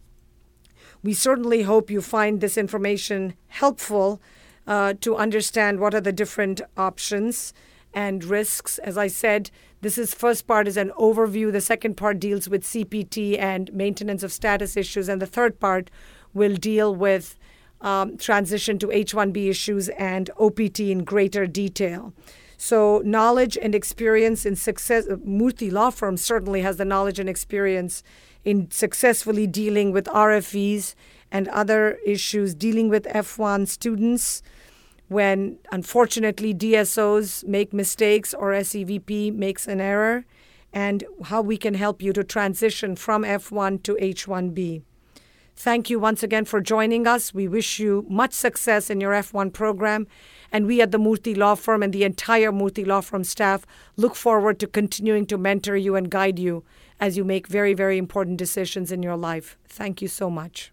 We 1.09 1.15
certainly 1.15 1.63
hope 1.63 1.91
you 1.91 2.03
find 2.03 2.43
this 2.43 2.59
information 2.59 3.33
helpful 3.47 4.21
uh, 4.67 4.93
to 5.01 5.17
understand 5.17 5.81
what 5.81 5.95
are 5.95 6.03
the 6.03 6.13
different 6.13 6.61
options 6.77 7.55
and 7.95 8.23
risks. 8.23 8.77
As 8.77 8.99
I 8.99 9.07
said, 9.07 9.51
this 9.81 9.97
is 9.97 10.13
first 10.13 10.47
part 10.47 10.69
is 10.69 10.77
an 10.77 10.93
overview. 10.99 11.51
The 11.51 11.63
second 11.63 11.95
part 11.97 12.21
deals 12.21 12.47
with 12.47 12.63
CPT 12.63 13.39
and 13.39 13.73
maintenance 13.73 14.23
of 14.23 14.33
status 14.33 14.77
issues, 14.77 15.09
and 15.09 15.23
the 15.23 15.27
third 15.27 15.59
part 15.59 15.91
will 16.35 16.57
deal 16.57 16.95
with 16.95 17.39
um, 17.81 18.19
transition 18.19 18.79
to 18.81 18.91
H-1B 18.91 19.49
issues 19.49 19.89
and 19.89 20.29
OPT 20.39 20.81
in 20.81 21.05
greater 21.05 21.47
detail. 21.47 22.13
So, 22.59 23.01
knowledge 23.03 23.57
and 23.57 23.75
experience 23.75 24.45
in 24.45 24.57
success. 24.57 25.07
Murthy 25.07 25.73
Law 25.73 25.89
Firm 25.89 26.19
certainly 26.19 26.61
has 26.61 26.77
the 26.77 26.85
knowledge 26.85 27.19
and 27.19 27.31
experience 27.31 28.03
in 28.45 28.70
successfully 28.70 29.47
dealing 29.47 29.93
with 29.93 30.07
RFEs 30.07 30.95
and 31.30 31.49
other 31.49 31.99
issues, 32.05 32.55
dealing 32.55 32.89
with 32.89 33.05
F1 33.05 33.68
students 33.68 34.43
when 35.09 35.59
unfortunately 35.72 36.55
DSOs 36.55 37.45
make 37.47 37.72
mistakes 37.72 38.34
or 38.34 38.53
SEVP 38.53 39.34
makes 39.34 39.66
an 39.66 39.80
error, 39.80 40.24
and 40.72 41.05
how 41.24 41.41
we 41.41 41.57
can 41.57 41.74
help 41.74 42.03
you 42.03 42.12
to 42.12 42.22
transition 42.22 42.95
from 42.95 43.22
F1 43.22 43.82
to 43.84 43.95
H1B. 43.95 44.82
Thank 45.57 45.91
you 45.91 45.99
once 45.99 46.22
again 46.22 46.45
for 46.45 46.61
joining 46.61 47.09
us. 47.09 47.34
We 47.34 47.49
wish 47.49 47.80
you 47.80 48.07
much 48.09 48.32
success 48.32 48.91
in 48.91 49.01
your 49.01 49.12
F1 49.12 49.53
program. 49.53 50.07
And 50.53 50.66
we 50.66 50.80
at 50.80 50.93
the 50.93 50.99
Murthy 50.99 51.36
Law 51.36 51.57
Firm 51.57 51.82
and 51.82 51.93
the 51.93 52.05
entire 52.05 52.53
Murthy 52.53 52.86
Law 52.86 53.01
Firm 53.01 53.24
staff 53.24 53.66
look 53.97 54.14
forward 54.14 54.61
to 54.61 54.68
continuing 54.68 55.26
to 55.26 55.36
mentor 55.36 55.76
you 55.76 55.97
and 55.97 56.11
guide 56.11 56.39
you 56.39 56.62
as 57.01 57.16
you 57.16 57.24
make 57.24 57.46
very, 57.46 57.74
very 57.74 57.99
important 57.99 58.36
decisions 58.36 58.90
in 58.92 59.03
your 59.03 59.16
life. 59.16 59.57
Thank 59.66 60.03
you 60.03 60.09
so 60.09 60.30
much. 60.30 60.72